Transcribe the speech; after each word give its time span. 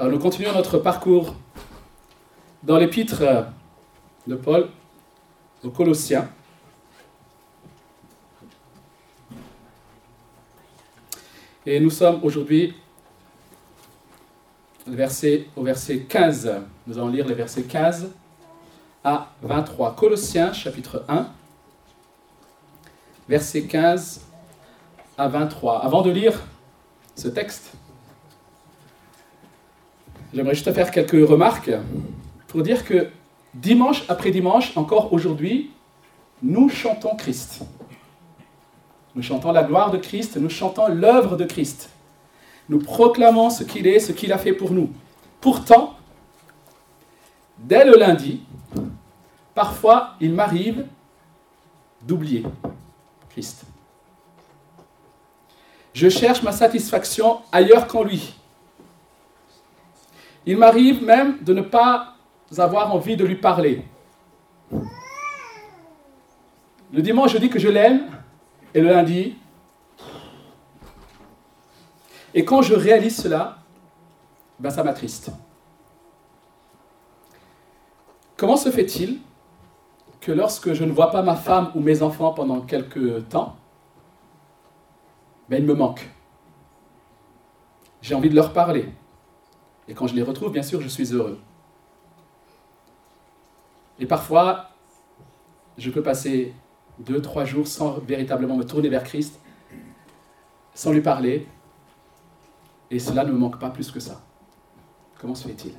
Alors 0.00 0.12
nous 0.12 0.18
continuons 0.18 0.54
notre 0.54 0.78
parcours 0.78 1.34
dans 2.62 2.78
l'épître 2.78 3.22
de 4.26 4.34
Paul 4.34 4.70
aux 5.62 5.68
Colossiens. 5.68 6.26
Et 11.66 11.78
nous 11.80 11.90
sommes 11.90 12.20
aujourd'hui 12.22 12.72
au 14.88 14.92
verset, 14.92 15.48
au 15.54 15.64
verset 15.64 15.98
15. 16.08 16.50
Nous 16.86 16.96
allons 16.96 17.08
lire 17.08 17.26
les 17.26 17.34
versets 17.34 17.64
15 17.64 18.08
à 19.04 19.28
23. 19.42 19.96
Colossiens 19.96 20.54
chapitre 20.54 21.04
1, 21.10 21.28
verset 23.28 23.64
15 23.64 24.22
à 25.18 25.28
23. 25.28 25.84
Avant 25.84 26.00
de 26.00 26.10
lire 26.10 26.40
ce 27.14 27.28
texte, 27.28 27.74
j'aimerais 30.34 30.54
juste 30.54 30.72
faire 30.72 30.90
quelques 30.90 31.28
remarques 31.28 31.70
pour 32.48 32.62
dire 32.62 32.84
que 32.84 33.08
dimanche 33.54 34.04
après 34.08 34.30
dimanche, 34.30 34.76
encore 34.76 35.12
aujourd'hui, 35.12 35.70
nous 36.42 36.68
chantons 36.68 37.16
Christ. 37.16 37.62
Nous 39.14 39.22
chantons 39.22 39.52
la 39.52 39.62
gloire 39.62 39.90
de 39.90 39.98
Christ, 39.98 40.36
nous 40.36 40.50
chantons 40.50 40.88
l'œuvre 40.88 41.36
de 41.36 41.44
Christ. 41.44 41.90
Nous 42.68 42.78
proclamons 42.78 43.50
ce 43.50 43.64
qu'il 43.64 43.86
est, 43.86 43.98
ce 43.98 44.12
qu'il 44.12 44.32
a 44.32 44.38
fait 44.38 44.52
pour 44.52 44.70
nous. 44.70 44.90
Pourtant, 45.40 45.96
dès 47.58 47.84
le 47.84 47.96
lundi, 47.96 48.42
parfois 49.54 50.14
il 50.20 50.32
m'arrive 50.32 50.86
d'oublier 52.02 52.44
Christ. 53.30 53.64
Je 55.92 56.08
cherche 56.08 56.42
ma 56.42 56.52
satisfaction 56.52 57.40
ailleurs 57.50 57.86
qu'en 57.88 58.04
lui. 58.04 58.34
Il 60.46 60.56
m'arrive 60.56 61.02
même 61.04 61.42
de 61.42 61.52
ne 61.52 61.62
pas 61.62 62.14
avoir 62.58 62.94
envie 62.94 63.16
de 63.16 63.24
lui 63.24 63.36
parler. 63.36 63.84
Le 66.92 67.02
dimanche, 67.02 67.32
je 67.32 67.38
dis 67.38 67.50
que 67.50 67.58
je 67.58 67.68
l'aime, 67.68 68.06
et 68.74 68.80
le 68.80 68.88
lundi. 68.88 69.36
Et 72.34 72.44
quand 72.44 72.62
je 72.62 72.74
réalise 72.74 73.16
cela, 73.16 73.58
ben 74.58 74.70
ça 74.70 74.82
m'attriste. 74.84 75.30
Comment 78.36 78.56
se 78.56 78.70
fait-il 78.70 79.18
que 80.20 80.32
lorsque 80.32 80.72
je 80.72 80.84
ne 80.84 80.92
vois 80.92 81.10
pas 81.10 81.22
ma 81.22 81.36
femme 81.36 81.70
ou 81.74 81.80
mes 81.80 82.02
enfants 82.02 82.32
pendant 82.32 82.60
quelques 82.60 83.28
temps, 83.28 83.56
ben 85.48 85.62
ils 85.62 85.66
me 85.66 85.74
manquent 85.74 86.08
J'ai 88.02 88.14
envie 88.14 88.30
de 88.30 88.36
leur 88.36 88.52
parler. 88.52 88.86
Et 89.90 89.92
quand 89.92 90.06
je 90.06 90.14
les 90.14 90.22
retrouve, 90.22 90.52
bien 90.52 90.62
sûr, 90.62 90.80
je 90.80 90.86
suis 90.86 91.12
heureux. 91.12 91.36
Et 93.98 94.06
parfois, 94.06 94.70
je 95.76 95.90
peux 95.90 96.02
passer 96.02 96.54
deux, 97.00 97.20
trois 97.20 97.44
jours 97.44 97.66
sans 97.66 97.98
véritablement 97.98 98.56
me 98.56 98.62
tourner 98.62 98.88
vers 98.88 99.02
Christ, 99.02 99.40
sans 100.74 100.92
lui 100.92 101.00
parler, 101.00 101.48
et 102.88 103.00
cela 103.00 103.24
ne 103.24 103.32
me 103.32 103.38
manque 103.38 103.58
pas 103.58 103.68
plus 103.68 103.90
que 103.90 103.98
ça. 103.98 104.22
Comment 105.20 105.34
se 105.34 105.48
fait-il? 105.48 105.72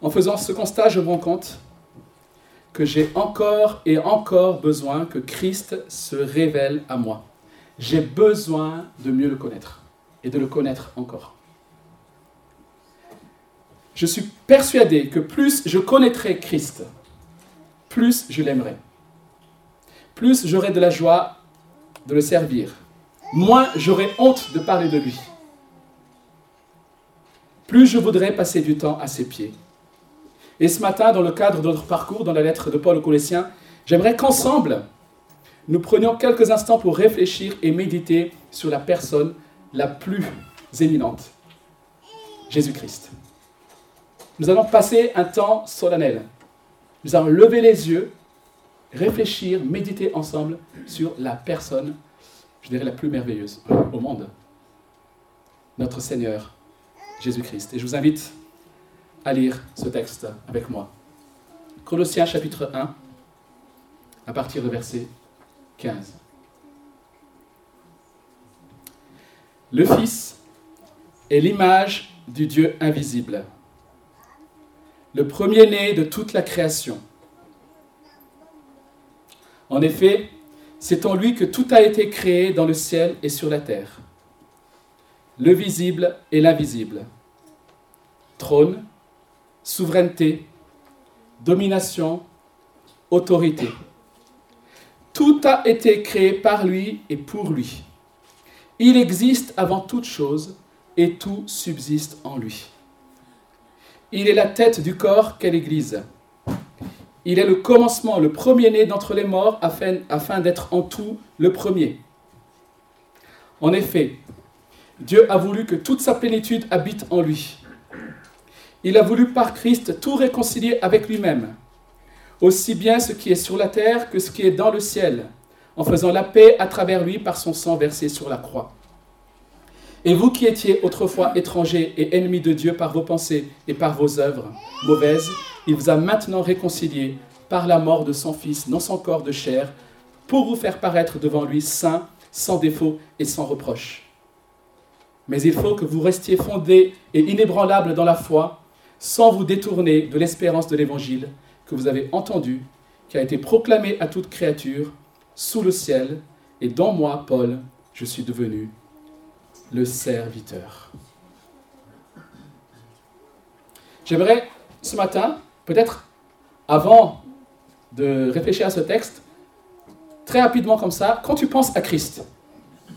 En 0.00 0.08
faisant 0.08 0.38
ce 0.38 0.52
constat, 0.52 0.88
je 0.88 1.00
me 1.00 1.06
rends 1.06 1.18
compte 1.18 1.58
que 2.72 2.86
j'ai 2.86 3.10
encore 3.14 3.82
et 3.84 3.98
encore 3.98 4.62
besoin 4.62 5.04
que 5.04 5.18
Christ 5.18 5.84
se 5.90 6.16
révèle 6.16 6.82
à 6.88 6.96
moi. 6.96 7.26
J'ai 7.78 8.00
besoin 8.00 8.86
de 9.04 9.10
mieux 9.10 9.28
le 9.28 9.36
connaître 9.36 9.81
et 10.24 10.30
de 10.30 10.38
le 10.38 10.46
connaître 10.46 10.92
encore. 10.96 11.34
Je 13.94 14.06
suis 14.06 14.22
persuadé 14.46 15.08
que 15.08 15.20
plus 15.20 15.62
je 15.66 15.78
connaîtrai 15.78 16.38
Christ, 16.38 16.84
plus 17.88 18.26
je 18.30 18.42
l'aimerai. 18.42 18.76
Plus 20.14 20.46
j'aurai 20.46 20.70
de 20.70 20.80
la 20.80 20.90
joie 20.90 21.36
de 22.06 22.14
le 22.14 22.20
servir. 22.20 22.74
Moins 23.34 23.68
j'aurai 23.76 24.10
honte 24.18 24.52
de 24.54 24.60
parler 24.60 24.88
de 24.88 24.98
lui. 24.98 25.18
Plus 27.66 27.86
je 27.86 27.98
voudrais 27.98 28.34
passer 28.34 28.60
du 28.60 28.76
temps 28.76 28.98
à 28.98 29.06
ses 29.06 29.26
pieds. 29.26 29.52
Et 30.60 30.68
ce 30.68 30.80
matin, 30.80 31.12
dans 31.12 31.22
le 31.22 31.32
cadre 31.32 31.60
de 31.60 31.68
notre 31.68 31.84
parcours, 31.84 32.24
dans 32.24 32.32
la 32.32 32.42
lettre 32.42 32.70
de 32.70 32.78
Paul 32.78 32.98
aux 32.98 33.00
Colossiens, 33.00 33.48
j'aimerais 33.86 34.16
qu'ensemble, 34.16 34.84
nous 35.68 35.80
prenions 35.80 36.16
quelques 36.16 36.50
instants 36.50 36.78
pour 36.78 36.96
réfléchir 36.96 37.54
et 37.62 37.72
méditer 37.72 38.32
sur 38.50 38.68
la 38.68 38.78
personne 38.78 39.34
la 39.72 39.88
plus 39.88 40.24
éminente, 40.80 41.30
Jésus-Christ. 42.50 43.10
Nous 44.38 44.50
allons 44.50 44.64
passer 44.64 45.12
un 45.14 45.24
temps 45.24 45.66
solennel 45.66 46.22
nous 47.04 47.16
allons 47.16 47.26
lever 47.26 47.60
les 47.60 47.90
yeux, 47.90 48.12
réfléchir, 48.92 49.64
méditer 49.64 50.14
ensemble 50.14 50.58
sur 50.86 51.14
la 51.18 51.32
personne, 51.32 51.96
je 52.62 52.68
dirais, 52.68 52.84
la 52.84 52.92
plus 52.92 53.08
merveilleuse 53.08 53.62
au 53.92 53.98
monde. 53.98 54.28
Notre 55.78 56.00
Seigneur 56.00 56.54
Jésus-Christ. 57.20 57.74
Et 57.74 57.78
je 57.78 57.86
vous 57.86 57.94
invite 57.94 58.32
à 59.24 59.32
lire 59.32 59.62
ce 59.74 59.88
texte 59.88 60.26
avec 60.48 60.68
moi. 60.68 60.90
Colossiens 61.84 62.26
chapitre 62.26 62.70
1, 62.74 62.94
à 64.26 64.32
partir 64.32 64.62
de 64.62 64.68
verset 64.68 65.08
15. 65.78 66.14
Le 69.72 69.84
Fils 69.84 70.38
est 71.30 71.40
l'image 71.40 72.14
du 72.28 72.46
Dieu 72.46 72.76
invisible 72.80 73.44
le 75.14 75.28
premier-né 75.28 75.92
de 75.92 76.04
toute 76.04 76.32
la 76.32 76.42
création. 76.42 76.98
En 79.68 79.82
effet, 79.82 80.30
c'est 80.78 81.06
en 81.06 81.14
lui 81.14 81.34
que 81.34 81.44
tout 81.44 81.66
a 81.70 81.80
été 81.80 82.10
créé 82.10 82.52
dans 82.52 82.66
le 82.66 82.74
ciel 82.74 83.16
et 83.22 83.28
sur 83.28 83.48
la 83.48 83.60
terre, 83.60 84.00
le 85.38 85.52
visible 85.52 86.16
et 86.30 86.40
l'invisible, 86.40 87.04
trône, 88.38 88.84
souveraineté, 89.62 90.46
domination, 91.44 92.22
autorité. 93.10 93.68
Tout 95.12 95.40
a 95.44 95.66
été 95.68 96.02
créé 96.02 96.32
par 96.32 96.66
lui 96.66 97.02
et 97.08 97.16
pour 97.16 97.50
lui. 97.50 97.84
Il 98.84 98.96
existe 98.96 99.54
avant 99.56 99.78
toute 99.78 100.04
chose 100.04 100.56
et 100.96 101.14
tout 101.14 101.44
subsiste 101.46 102.18
en 102.24 102.36
lui. 102.36 102.66
Il 104.10 104.28
est 104.28 104.34
la 104.34 104.46
tête 104.46 104.80
du 104.80 104.96
corps 104.96 105.38
qu'est 105.38 105.52
l'Église. 105.52 106.02
Il 107.24 107.38
est 107.38 107.46
le 107.46 107.54
commencement, 107.54 108.18
le 108.18 108.32
premier-né 108.32 108.84
d'entre 108.86 109.14
les 109.14 109.22
morts, 109.22 109.60
afin, 109.62 109.98
afin 110.08 110.40
d'être 110.40 110.74
en 110.74 110.82
tout 110.82 111.18
le 111.38 111.52
premier. 111.52 112.00
En 113.60 113.72
effet, 113.72 114.16
Dieu 114.98 115.30
a 115.30 115.36
voulu 115.36 115.64
que 115.64 115.76
toute 115.76 116.00
sa 116.00 116.16
plénitude 116.16 116.66
habite 116.72 117.06
en 117.10 117.22
lui. 117.22 117.58
Il 118.82 118.98
a 118.98 119.02
voulu 119.02 119.32
par 119.32 119.54
Christ 119.54 120.00
tout 120.00 120.16
réconcilier 120.16 120.80
avec 120.82 121.06
lui-même, 121.06 121.54
aussi 122.40 122.74
bien 122.74 122.98
ce 122.98 123.12
qui 123.12 123.30
est 123.30 123.36
sur 123.36 123.56
la 123.56 123.68
terre 123.68 124.10
que 124.10 124.18
ce 124.18 124.32
qui 124.32 124.42
est 124.42 124.50
dans 124.50 124.72
le 124.72 124.80
ciel, 124.80 125.26
en 125.76 125.84
faisant 125.84 126.12
la 126.12 126.22
paix 126.22 126.56
à 126.58 126.66
travers 126.66 127.04
lui 127.04 127.18
par 127.18 127.36
son 127.36 127.52
sang 127.52 127.76
versé 127.76 128.08
sur 128.08 128.28
la 128.28 128.36
croix. 128.36 128.72
Et 130.04 130.14
vous 130.14 130.30
qui 130.30 130.46
étiez 130.46 130.80
autrefois 130.82 131.36
étrangers 131.36 131.94
et 131.96 132.16
ennemis 132.16 132.40
de 132.40 132.52
Dieu 132.52 132.74
par 132.74 132.92
vos 132.92 133.02
pensées 133.02 133.48
et 133.68 133.74
par 133.74 133.94
vos 133.94 134.18
œuvres 134.18 134.52
mauvaises, 134.84 135.30
il 135.66 135.76
vous 135.76 135.90
a 135.90 135.96
maintenant 135.96 136.42
réconciliés 136.42 137.16
par 137.48 137.66
la 137.66 137.78
mort 137.78 138.04
de 138.04 138.12
son 138.12 138.32
Fils 138.32 138.68
dans 138.68 138.80
son 138.80 138.98
corps 138.98 139.22
de 139.22 139.30
chair, 139.30 139.72
pour 140.26 140.46
vous 140.46 140.56
faire 140.56 140.80
paraître 140.80 141.18
devant 141.18 141.44
lui 141.44 141.60
saint, 141.60 142.08
sans 142.30 142.58
défaut 142.58 142.98
et 143.18 143.24
sans 143.24 143.44
reproche. 143.44 144.08
Mais 145.28 145.40
il 145.42 145.52
faut 145.52 145.74
que 145.74 145.84
vous 145.84 146.00
restiez 146.00 146.36
fondés 146.36 146.94
et 147.14 147.20
inébranlables 147.20 147.94
dans 147.94 148.04
la 148.04 148.14
foi, 148.14 148.62
sans 148.98 149.30
vous 149.30 149.44
détourner 149.44 150.02
de 150.02 150.18
l'espérance 150.18 150.66
de 150.66 150.76
l'Évangile 150.76 151.28
que 151.66 151.74
vous 151.74 151.86
avez 151.86 152.08
entendu, 152.12 152.62
qui 153.08 153.18
a 153.18 153.22
été 153.22 153.38
proclamé 153.38 153.98
à 154.00 154.06
toute 154.06 154.30
créature 154.30 154.90
sous 155.34 155.62
le 155.62 155.70
ciel, 155.70 156.20
et 156.60 156.68
dont 156.68 156.92
moi, 156.92 157.24
Paul, 157.26 157.60
je 157.92 158.04
suis 158.04 158.22
devenu 158.22 158.70
le 159.72 159.84
serviteur. 159.84 160.90
J'aimerais 164.04 164.48
ce 164.82 164.96
matin, 164.96 165.38
peut-être 165.64 166.06
avant 166.68 167.22
de 167.92 168.30
réfléchir 168.30 168.66
à 168.66 168.70
ce 168.70 168.80
texte, 168.80 169.22
très 170.24 170.40
rapidement 170.40 170.76
comme 170.76 170.90
ça, 170.90 171.20
quand 171.24 171.34
tu 171.34 171.46
penses 171.46 171.76
à 171.76 171.80
Christ, 171.80 172.24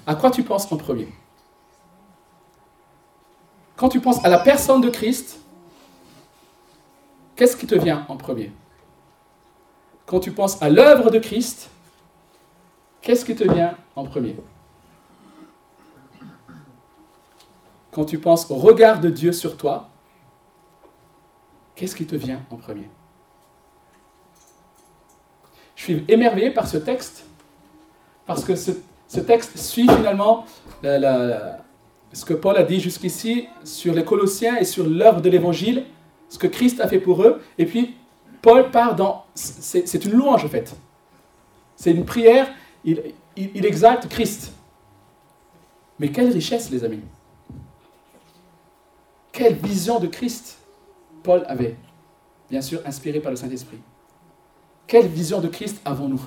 à 0.08 0.16
quoi 0.16 0.32
tu 0.32 0.44
penses 0.44 0.72
en 0.72 0.78
premier? 0.78 1.08
Quand 3.76 3.90
tu 3.90 4.00
penses 4.00 4.24
à 4.24 4.30
la 4.30 4.40
personne 4.40 4.82
de 4.82 4.90
Christ, 4.90 5.40
qu'est-ce 7.36 7.58
qui 7.58 7.68
te 7.68 7.76
vient 7.76 8.06
en 8.08 8.16
premier? 8.16 8.52
Quand 10.06 10.20
tu 10.20 10.32
penses 10.32 10.62
à 10.62 10.70
l'œuvre 10.70 11.10
de 11.12 11.20
Christ, 11.20 11.70
qu'est-ce 13.06 13.24
qui 13.24 13.36
te 13.36 13.44
vient 13.44 13.78
en 13.96 14.04
premier 14.04 14.36
quand 17.92 18.04
tu 18.04 18.18
penses 18.20 18.52
au 18.52 18.56
regard 18.56 19.00
de 19.00 19.10
Dieu 19.10 19.32
sur 19.32 19.56
toi, 19.56 19.88
qu'est-ce 21.76 21.96
qui 21.96 22.06
te 22.06 22.18
vient 22.18 22.42
en 22.52 22.58
premier 22.58 22.90
Je 25.78 25.84
suis 25.84 26.04
émerveillé 26.10 26.52
par 26.52 26.68
ce 26.68 26.76
texte, 26.76 27.26
parce 28.26 28.44
que 28.44 28.54
ce, 28.56 28.72
texte 29.22 29.58
suit 29.58 29.88
finalement 29.88 30.46
ce 30.84 32.26
que 32.26 32.34
Paul 32.34 32.58
a 32.58 32.64
dit 32.64 32.82
jusqu'ici 32.82 33.48
sur 33.64 33.94
les 33.94 34.04
Colossiens 34.04 34.58
et 34.58 34.66
sur 34.66 34.86
l'œuvre 34.86 35.22
de 35.22 35.30
l'Évangile, 35.30 35.86
ce 36.28 36.38
que 36.38 36.48
Christ 36.48 36.82
a 36.82 36.90
fait 36.90 37.00
pour 37.00 37.24
eux, 37.24 37.42
et 37.58 37.66
puis 37.66 37.96
Paul 38.42 38.72
part 38.72 38.98
dans... 38.98 39.24
C'est 39.36 40.04
une 40.04 40.12
louange 40.12 40.44
en 40.44 40.50
fait. 40.50 40.76
C'est 41.78 41.92
une 41.92 42.04
prière, 42.04 42.50
il, 42.86 43.66
exalte 43.66 44.08
Christ. 44.08 44.54
Mais 46.00 46.12
quelle 46.12 46.32
richesse, 46.32 46.70
les 46.70 46.84
amis 46.84 47.02
Quelle 49.32 49.56
vision 49.56 50.00
de 50.00 50.08
Christ 50.08 50.60
Paul 51.24 51.44
avait, 51.48 51.76
bien 52.50 52.62
sûr 52.62 52.82
inspiré 52.86 53.20
par 53.20 53.32
le 53.32 53.38
Saint-Esprit. 53.38 53.80
Quelle 54.86 55.08
vision 55.08 55.42
de 55.42 55.48
Christ 55.48 55.82
avons-nous 55.84 56.22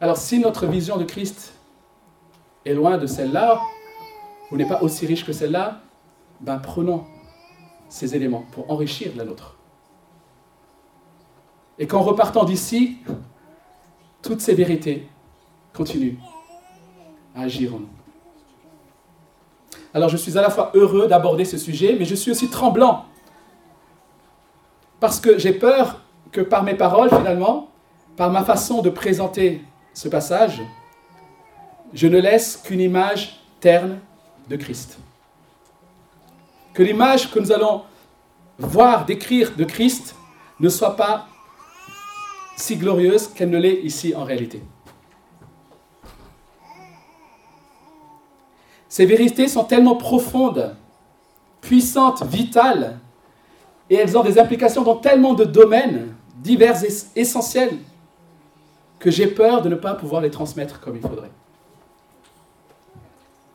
Alors 0.00 0.16
si 0.16 0.40
notre 0.40 0.66
vision 0.66 0.96
de 0.96 1.04
Christ 1.04 1.52
est 2.64 2.74
loin 2.74 2.98
de 2.98 3.06
celle-là, 3.06 3.60
ou 4.50 4.56
n'est 4.56 4.66
pas 4.66 4.82
aussi 4.82 5.06
riche 5.06 5.24
que 5.24 5.32
celle-là, 5.32 5.80
ben 6.40 6.58
prenons 6.58 7.04
ces 7.88 8.16
éléments 8.16 8.44
pour 8.52 8.70
enrichir 8.70 9.12
la 9.16 9.24
nôtre. 9.24 9.56
Et 11.78 11.86
qu'en 11.86 12.02
repartant 12.02 12.44
d'ici, 12.44 12.98
toutes 14.22 14.40
ces 14.40 14.54
vérités 14.54 15.06
continuent 15.74 16.16
à 17.34 17.42
agir 17.42 17.74
en 17.74 17.80
nous. 17.80 17.88
Alors 19.94 20.08
je 20.08 20.16
suis 20.16 20.38
à 20.38 20.42
la 20.42 20.50
fois 20.50 20.70
heureux 20.74 21.06
d'aborder 21.06 21.44
ce 21.44 21.58
sujet, 21.58 21.96
mais 21.98 22.04
je 22.04 22.14
suis 22.14 22.30
aussi 22.30 22.48
tremblant. 22.48 23.04
Parce 25.00 25.20
que 25.20 25.38
j'ai 25.38 25.52
peur 25.52 26.00
que 26.30 26.40
par 26.40 26.62
mes 26.62 26.74
paroles, 26.74 27.10
finalement, 27.10 27.68
par 28.16 28.30
ma 28.30 28.44
façon 28.44 28.80
de 28.80 28.90
présenter 28.90 29.62
ce 29.92 30.08
passage, 30.08 30.62
je 31.92 32.06
ne 32.06 32.18
laisse 32.18 32.56
qu'une 32.56 32.80
image 32.80 33.40
terne 33.60 33.98
de 34.48 34.56
Christ. 34.56 34.98
Que 36.72 36.82
l'image 36.82 37.30
que 37.30 37.38
nous 37.38 37.52
allons 37.52 37.82
voir, 38.58 39.04
décrire 39.04 39.54
de 39.56 39.64
Christ 39.64 40.14
ne 40.60 40.68
soit 40.68 40.96
pas 40.96 41.26
si 42.62 42.76
glorieuse 42.76 43.26
qu'elle 43.26 43.50
ne 43.50 43.58
l'est 43.58 43.82
ici 43.82 44.14
en 44.14 44.22
réalité. 44.22 44.62
Ces 48.88 49.04
vérités 49.04 49.48
sont 49.48 49.64
tellement 49.64 49.96
profondes, 49.96 50.76
puissantes, 51.60 52.22
vitales, 52.24 53.00
et 53.90 53.96
elles 53.96 54.16
ont 54.16 54.22
des 54.22 54.38
implications 54.38 54.82
dans 54.82 54.96
tellement 54.96 55.34
de 55.34 55.44
domaines 55.44 56.14
divers 56.36 56.84
et 56.84 57.20
essentiels 57.20 57.78
que 59.00 59.10
j'ai 59.10 59.26
peur 59.26 59.62
de 59.62 59.68
ne 59.68 59.74
pas 59.74 59.94
pouvoir 59.94 60.22
les 60.22 60.30
transmettre 60.30 60.78
comme 60.78 60.94
il 60.94 61.02
faudrait. 61.02 61.32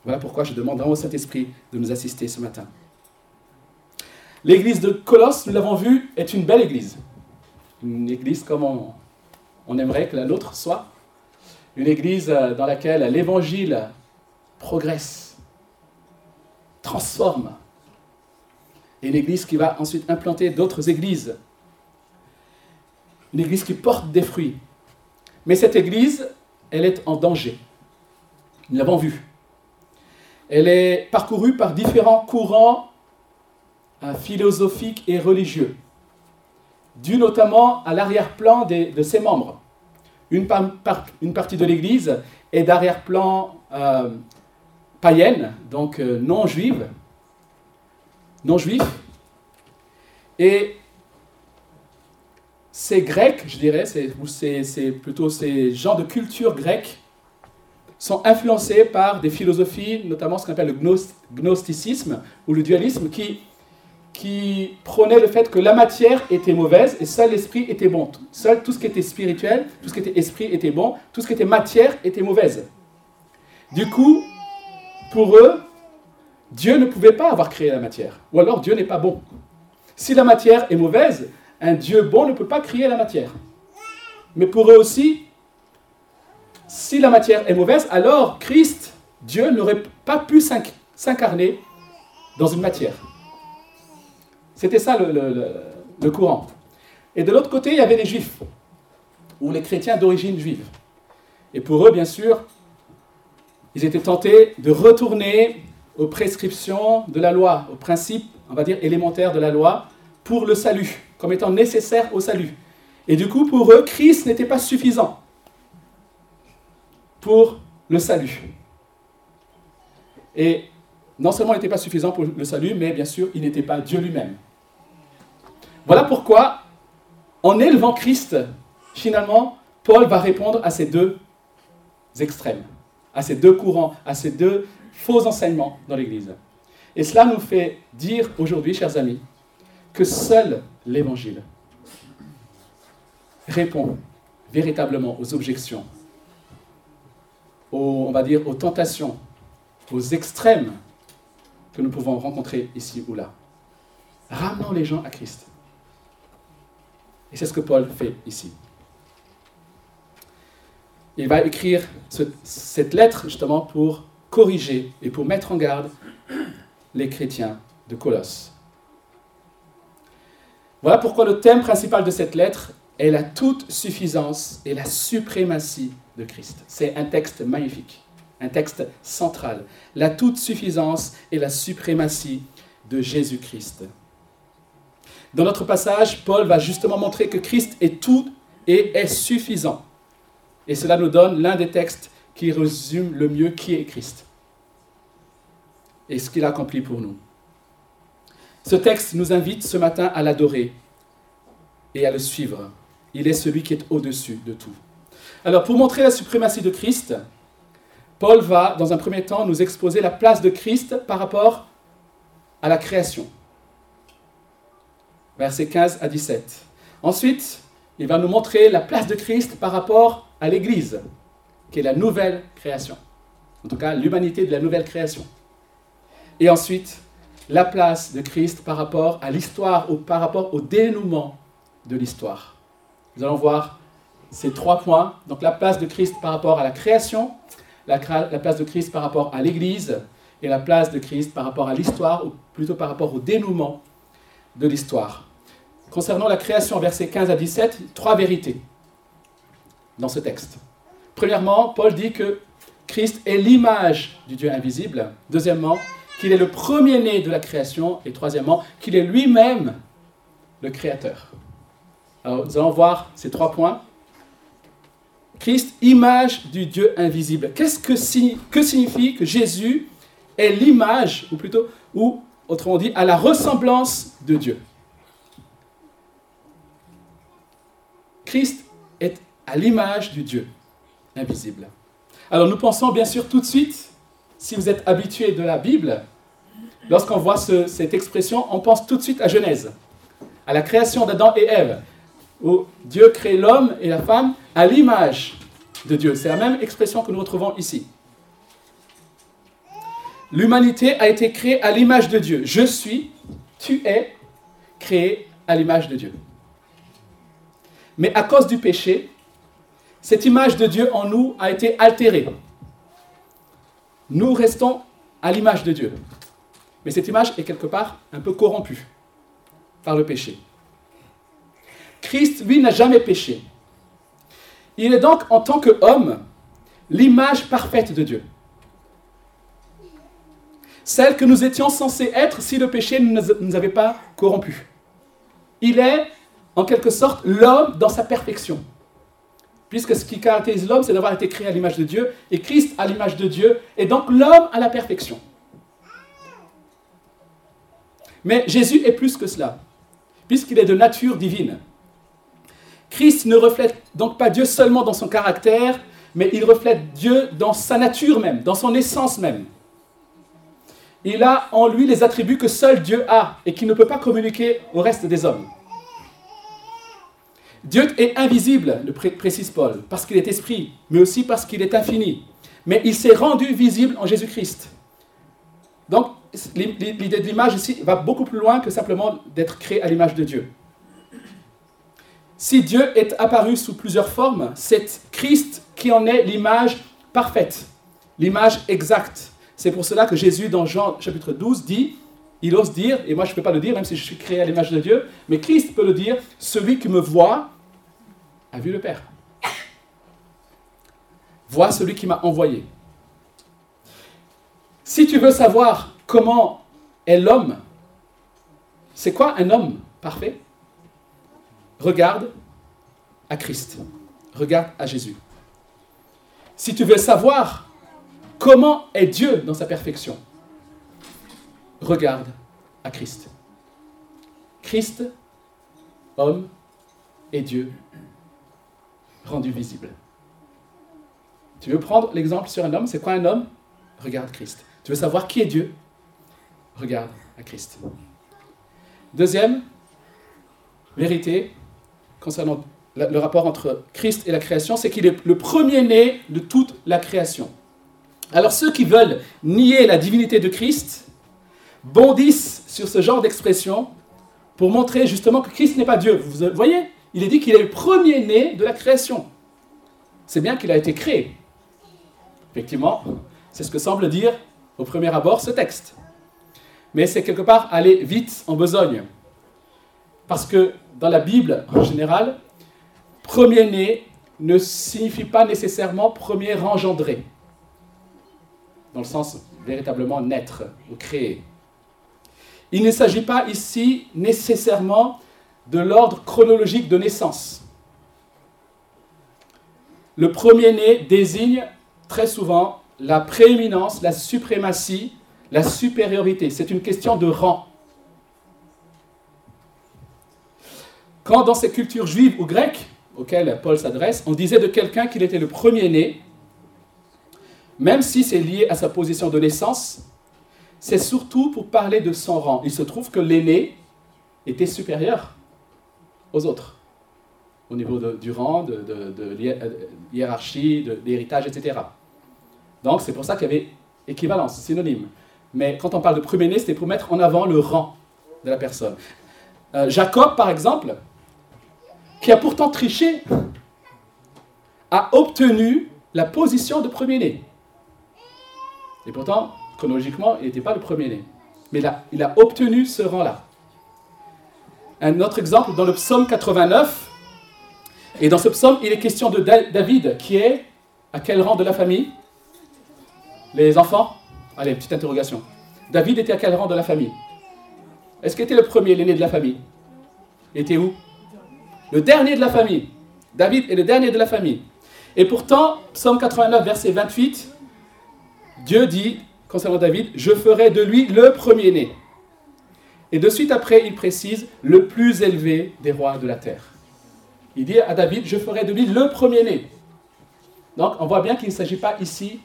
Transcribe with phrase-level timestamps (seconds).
[0.04, 2.66] Voilà pourquoi je demande au Saint-Esprit de nous assister ce matin.
[4.44, 6.98] L'église de Colosse, nous l'avons vu, est une belle église.
[7.82, 8.92] Une église comme on,
[9.68, 10.86] on aimerait que la nôtre soit.
[11.76, 13.88] Une église dans laquelle l'évangile
[14.58, 15.36] progresse
[16.82, 17.52] transforme.
[19.02, 21.38] Et une église qui va ensuite implanter d'autres églises.
[23.32, 24.56] Une église qui porte des fruits.
[25.46, 26.28] Mais cette église,
[26.70, 27.58] elle est en danger.
[28.70, 29.22] Nous l'avons vu.
[30.48, 32.90] Elle est parcourue par différents courants
[34.02, 35.76] euh, philosophiques et religieux,
[37.02, 39.60] dû notamment à l'arrière-plan de ses membres.
[40.30, 42.20] Une, partie de l'Église
[42.52, 44.10] est d'arrière-plan euh,
[45.00, 46.86] païenne, donc euh, non juive,
[48.44, 48.82] non juif.
[50.38, 50.76] Et
[52.72, 56.98] ces Grecs, je dirais, c'est plutôt ces gens de culture grecque,
[57.98, 60.96] sont influencés par des philosophies, notamment ce qu'on appelle le
[61.34, 63.40] gnosticisme ou le dualisme, qui,
[64.18, 68.10] qui prônait le fait que la matière était mauvaise et seul l'esprit était bon.
[68.32, 71.28] Seul tout ce qui était spirituel, tout ce qui était esprit était bon, tout ce
[71.28, 72.68] qui était matière était mauvaise.
[73.70, 74.24] Du coup,
[75.12, 75.62] pour eux,
[76.50, 78.18] Dieu ne pouvait pas avoir créé la matière.
[78.32, 79.22] Ou alors Dieu n'est pas bon.
[79.94, 81.28] Si la matière est mauvaise,
[81.60, 83.32] un Dieu bon ne peut pas créer la matière.
[84.34, 85.26] Mais pour eux aussi,
[86.66, 91.60] si la matière est mauvaise, alors Christ, Dieu, n'aurait pas pu s'incarner
[92.36, 92.94] dans une matière.
[94.58, 96.48] C'était ça le, courant.
[97.14, 98.40] Et de l'autre côté, il y avait les juifs,
[99.40, 100.64] ou les chrétiens d'origine juive.
[101.54, 102.42] Et pour eux, bien sûr,
[103.76, 105.62] ils étaient tentés de retourner
[105.96, 109.86] aux prescriptions de la loi, aux principes, on va dire, élémentaires de la loi,
[110.24, 112.52] pour le salut, comme étant nécessaire au salut.
[113.06, 115.20] Et du coup, pour eux, Christ n'était pas suffisant
[117.20, 118.42] pour le salut.
[120.34, 120.64] Et
[121.16, 123.80] non seulement il n'était pas suffisant pour le salut, mais bien sûr, il n'était pas
[123.80, 124.34] Dieu lui-même.
[125.88, 126.60] Voilà pourquoi,
[127.42, 128.36] en élevant Christ,
[128.94, 131.18] finalement, Paul va répondre à ces deux
[132.20, 132.62] extrêmes
[133.18, 136.36] à ces deux courants, à ces deux faux enseignements dans l'Église.
[136.94, 139.18] Et cela nous fait dire aujourd'hui, chers amis,
[139.92, 141.42] que seul l'Évangile
[143.48, 143.96] répond
[144.52, 145.84] véritablement aux objections,
[147.72, 149.16] aux, on va dire, aux tentations,
[149.90, 150.72] aux extrêmes
[151.72, 153.32] que nous pouvons rencontrer ici ou là.
[154.30, 155.47] Ramenons les gens à Christ.
[157.32, 158.52] Et c'est ce que Paul fait ici
[161.18, 161.82] il va écrire
[162.44, 165.90] cette lettre justement pour corriger et pour mettre en garde
[166.94, 167.58] les chrétiens
[167.88, 168.52] de Colosse.
[170.80, 175.92] Voilà pourquoi le thème principal de cette lettre est la toute suffisance et la suprématie
[176.16, 176.58] de Christ.
[176.68, 178.00] C'est un texte magnifique,
[178.40, 179.64] un texte central.
[179.96, 182.42] La toute suffisance et la suprématie
[182.88, 183.84] de Jésus-Christ.
[185.34, 188.32] Dans notre passage, Paul va justement montrer que Christ est tout
[188.66, 189.84] et est suffisant.
[190.66, 194.24] Et cela nous donne l'un des textes qui résume le mieux qui est Christ.
[196.08, 197.16] et ce qu'il a accompli pour nous.
[198.64, 200.72] Ce texte nous invite ce matin à l'adorer
[201.94, 202.70] et à le suivre.
[203.14, 204.72] Il est celui qui est au-dessus de tout.
[205.44, 207.14] Alors, pour montrer la suprématie de Christ,
[208.18, 211.66] Paul va, dans un premier temps, nous exposer la place de Christ par rapport
[212.62, 213.26] à la création.
[215.38, 216.62] Versets 15 à 17.
[217.02, 217.60] Ensuite,
[217.98, 221.00] il va nous montrer la place de Christ par rapport à l'Église,
[221.70, 222.96] qui est la nouvelle création.
[223.64, 225.24] En tout cas, l'humanité de la nouvelle création.
[226.40, 227.00] Et ensuite,
[227.48, 231.36] la place de Christ par rapport à l'histoire ou par rapport au dénouement
[231.86, 232.56] de l'histoire.
[233.16, 233.78] Nous allons voir
[234.30, 235.14] ces trois points.
[235.26, 237.32] Donc la place de Christ par rapport à la création,
[237.86, 240.00] la, place de Christ par rapport à l'Église
[240.42, 243.82] et la place de Christ par rapport à l'histoire, ou plutôt par rapport au dénouement
[244.56, 245.27] de l'histoire.
[245.90, 248.60] Concernant la création, versets 15 à 17, trois vérités
[249.98, 250.58] dans ce texte.
[251.14, 252.40] Premièrement, Paul dit que
[252.86, 255.12] Christ est l'image du Dieu invisible.
[255.30, 255.78] Deuxièmement,
[256.20, 258.00] qu'il est le premier-né de la création.
[258.04, 259.74] Et troisièmement, qu'il est lui-même
[260.60, 261.32] le créateur.
[262.24, 263.82] Alors, nous allons voir ces trois points.
[265.38, 267.52] Christ, image du Dieu invisible.
[267.54, 267.92] Qu'est-ce que,
[268.50, 269.88] que signifie que Jésus
[270.36, 274.58] est l'image, ou plutôt, ou autrement dit, à la ressemblance de Dieu?
[278.28, 278.66] Christ
[279.00, 280.46] est à l'image du Dieu
[281.16, 281.66] invisible.
[282.30, 283.88] Alors nous pensons bien sûr tout de suite
[284.36, 286.02] si vous êtes habitué de la Bible,
[286.90, 289.72] lorsqu'on voit cette expression, on pense tout de suite à Genèse,
[290.46, 291.80] à la création d'Adam et Ève,
[292.42, 295.38] où Dieu crée l'homme et la femme à l'image
[295.86, 296.14] de Dieu.
[296.14, 297.86] C'est la même expression que nous retrouvons ici.
[300.30, 302.42] L'humanité a été créée à l'image de Dieu.
[302.44, 303.10] Je suis,
[303.58, 304.14] tu es
[304.78, 306.12] créé à l'image de Dieu.
[307.98, 309.10] Mais à cause du péché,
[310.00, 312.28] cette image de Dieu en nous a été altérée
[314.10, 314.80] nous restons
[315.22, 315.92] à l'image de Dieu.
[316.84, 318.86] Mais cette image est quelque part un peu corrompue
[319.82, 320.38] par le péché.
[322.00, 323.42] Christ, lui, n'a jamais péché.
[324.76, 326.20] Il est donc, en tant qu'homme,
[326.88, 328.22] l'image parfaite de Dieu.
[330.84, 334.56] Celle que nous étions censés être si le péché ne nous avait pas corrompus.
[335.60, 336.06] Il est,
[336.58, 338.62] en quelque sorte, l'homme dans sa perfection
[339.68, 342.74] puisque ce qui caractérise l'homme, c'est d'avoir été créé à l'image de Dieu, et Christ
[342.78, 345.18] à l'image de Dieu, et donc l'homme à la perfection.
[348.24, 349.58] Mais Jésus est plus que cela,
[350.26, 351.58] puisqu'il est de nature divine.
[352.90, 355.78] Christ ne reflète donc pas Dieu seulement dans son caractère,
[356.14, 359.44] mais il reflète Dieu dans sa nature même, dans son essence même.
[361.04, 363.98] Il a en lui les attributs que seul Dieu a et qui ne peut pas
[363.98, 365.46] communiquer au reste des hommes.
[367.64, 371.74] Dieu est invisible, le précise Paul, parce qu'il est esprit, mais aussi parce qu'il est
[371.74, 372.24] infini.
[372.66, 374.68] Mais il s'est rendu visible en Jésus-Christ.
[375.88, 376.12] Donc,
[376.54, 380.24] l'idée de l'image ici va beaucoup plus loin que simplement d'être créé à l'image de
[380.24, 380.50] Dieu.
[382.36, 387.66] Si Dieu est apparu sous plusieurs formes, c'est Christ qui en est l'image parfaite,
[388.18, 389.32] l'image exacte.
[389.56, 391.96] C'est pour cela que Jésus, dans Jean chapitre 12, dit,
[392.42, 394.16] il ose dire, et moi je ne peux pas le dire, même si je suis
[394.16, 397.50] créé à l'image de Dieu, mais Christ peut le dire, celui qui me voit
[398.52, 399.02] a vu le Père.
[401.48, 402.64] Vois celui qui m'a envoyé.
[404.84, 406.62] Si tu veux savoir comment
[407.06, 407.58] est l'homme,
[408.94, 410.38] c'est quoi un homme parfait?
[411.80, 412.30] Regarde
[413.30, 413.78] à Christ.
[414.34, 415.16] Regarde à Jésus.
[416.56, 417.68] Si tu veux savoir
[418.38, 420.18] comment est Dieu dans sa perfection,
[421.80, 422.28] regarde
[422.84, 423.30] à Christ.
[424.62, 425.04] Christ,
[426.16, 426.48] homme
[427.32, 427.72] et Dieu
[429.24, 429.90] rendu visible.
[431.60, 432.86] Tu veux prendre l'exemple sur un homme?
[432.86, 433.46] C'est quoi un homme?
[434.02, 434.64] Regarde Christ.
[434.84, 435.74] Tu veux savoir qui est Dieu?
[436.76, 437.78] Regarde à Christ.
[439.12, 439.62] Deuxième
[440.96, 441.52] vérité
[442.20, 442.64] concernant
[442.96, 446.98] le rapport entre Christ et la création, c'est qu'il est le premier-né de toute la
[446.98, 447.50] création.
[448.32, 451.07] Alors ceux qui veulent nier la divinité de Christ
[451.92, 453.88] bondissent sur ce genre d'expression
[454.56, 456.16] pour montrer justement que Christ n'est pas Dieu.
[456.16, 459.26] Vous voyez il est dit qu'il est le premier-né de la création.
[460.26, 461.34] C'est bien qu'il a été créé.
[462.52, 463.02] Effectivement,
[463.50, 464.32] c'est ce que semble dire
[464.76, 465.96] au premier abord ce texte.
[466.94, 469.04] Mais c'est quelque part aller vite en besogne.
[470.26, 472.38] Parce que dans la Bible, en général,
[473.22, 474.04] premier-né
[474.40, 477.24] ne signifie pas nécessairement premier engendré,
[478.94, 481.42] dans le sens véritablement naître ou créer.
[482.72, 485.20] Il ne s'agit pas ici nécessairement
[485.68, 487.62] de l'ordre chronologique de naissance.
[490.16, 491.64] Le premier-né désigne
[492.08, 495.12] très souvent la prééminence, la suprématie,
[495.52, 496.50] la supériorité.
[496.50, 497.66] C'est une question de rang.
[501.22, 505.22] Quand dans ces cultures juives ou grecques, auxquelles Paul s'adresse, on disait de quelqu'un qu'il
[505.22, 506.22] était le premier-né,
[507.78, 510.08] même si c'est lié à sa position de naissance,
[510.80, 512.62] c'est surtout pour parler de son rang.
[512.64, 513.76] Il se trouve que l'aîné
[514.46, 515.34] était supérieur
[516.32, 516.76] aux autres,
[517.70, 519.36] au niveau du rang, de, de
[520.12, 521.78] hiérarchie, de l'héritage, etc.
[522.84, 523.68] Donc c'est pour ça qu'il y avait
[524.06, 525.08] équivalence, synonyme.
[525.54, 527.96] Mais quand on parle de premier-né, c'était pour mettre en avant le rang
[528.44, 528.96] de la personne.
[529.74, 530.94] Euh, Jacob, par exemple,
[532.20, 533.22] qui a pourtant triché,
[534.90, 537.42] a obtenu la position de premier-né.
[539.06, 541.24] Et pourtant, chronologiquement, il n'était pas le premier-né.
[541.72, 543.44] Mais là, il a obtenu ce rang-là.
[545.00, 547.08] Un autre exemple, dans le psaume 89,
[548.20, 550.64] et dans ce psaume, il est question de David, qui est
[551.12, 552.08] à quel rang de la famille?
[553.54, 554.16] Les enfants?
[554.56, 555.42] Allez, petite interrogation.
[555.92, 557.12] David était à quel rang de la famille?
[558.22, 559.58] Est-ce qu'il était le premier, l'aîné de la famille?
[560.54, 560.92] Il était où?
[561.92, 562.88] Le dernier de la famille.
[563.34, 564.62] David est le dernier de la famille.
[565.16, 567.54] Et pourtant, psaume 89, verset 28,
[568.64, 571.90] Dieu dit concernant David, je ferai de lui le premier-né.
[573.10, 576.62] Et de suite après, il précise, le plus élevé des rois de la terre.
[577.56, 579.66] Il dit à David, je ferai de lui le premier-né.
[580.76, 582.40] Donc on voit bien qu'il ne s'agit pas ici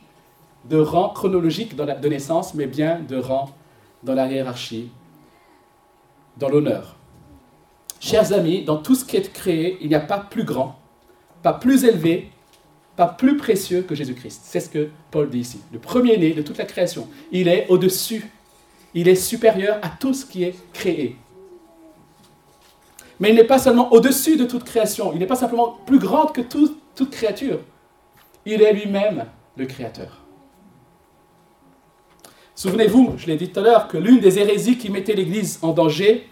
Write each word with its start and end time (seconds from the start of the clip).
de 0.65 0.77
rang 0.77 1.09
chronologique 1.09 1.75
de 1.75 2.07
naissance, 2.07 2.53
mais 2.53 2.67
bien 2.67 2.99
de 2.99 3.17
rang 3.17 3.49
dans 4.01 4.13
la 4.13 4.27
hiérarchie, 4.27 4.89
dans 6.37 6.49
l'honneur. 6.49 6.95
Chers 7.99 8.33
amis, 8.33 8.63
dans 8.63 8.77
tout 8.77 8.95
ce 8.95 9.05
qui 9.05 9.17
est 9.17 9.31
créé, 9.31 9.77
il 9.81 9.89
n'y 9.89 9.95
a 9.95 9.99
pas 9.99 10.19
plus 10.19 10.43
grand, 10.43 10.79
pas 11.41 11.53
plus 11.53 11.83
élevé, 11.85 12.31
pas 12.95 13.07
plus 13.07 13.37
précieux 13.37 13.81
que 13.81 13.95
Jésus-Christ. 13.95 14.41
C'est 14.43 14.59
ce 14.59 14.69
que 14.69 14.89
Paul 15.11 15.29
dit 15.29 15.39
ici. 15.39 15.59
Le 15.71 15.79
premier-né 15.79 16.33
de 16.33 16.41
toute 16.41 16.57
la 16.57 16.65
création. 16.65 17.07
Il 17.31 17.47
est 17.47 17.65
au-dessus. 17.69 18.29
Il 18.93 19.07
est 19.07 19.15
supérieur 19.15 19.79
à 19.81 19.89
tout 19.89 20.13
ce 20.13 20.25
qui 20.25 20.43
est 20.43 20.55
créé. 20.73 21.15
Mais 23.19 23.29
il 23.29 23.35
n'est 23.35 23.43
pas 23.43 23.59
seulement 23.59 23.91
au-dessus 23.93 24.37
de 24.37 24.45
toute 24.45 24.63
création. 24.63 25.11
Il 25.13 25.19
n'est 25.19 25.25
pas 25.25 25.35
simplement 25.35 25.77
plus 25.85 25.99
grand 25.99 26.27
que 26.27 26.41
toute 26.41 27.09
créature. 27.09 27.59
Il 28.45 28.61
est 28.61 28.73
lui-même 28.73 29.25
le 29.55 29.65
Créateur. 29.65 30.19
Souvenez-vous, 32.55 33.15
je 33.17 33.27
l'ai 33.27 33.35
dit 33.35 33.49
tout 33.49 33.59
à 33.59 33.63
l'heure, 33.63 33.87
que 33.87 33.97
l'une 33.97 34.19
des 34.19 34.39
hérésies 34.39 34.77
qui 34.77 34.89
mettait 34.89 35.15
l'Église 35.15 35.59
en 35.61 35.73
danger 35.73 36.27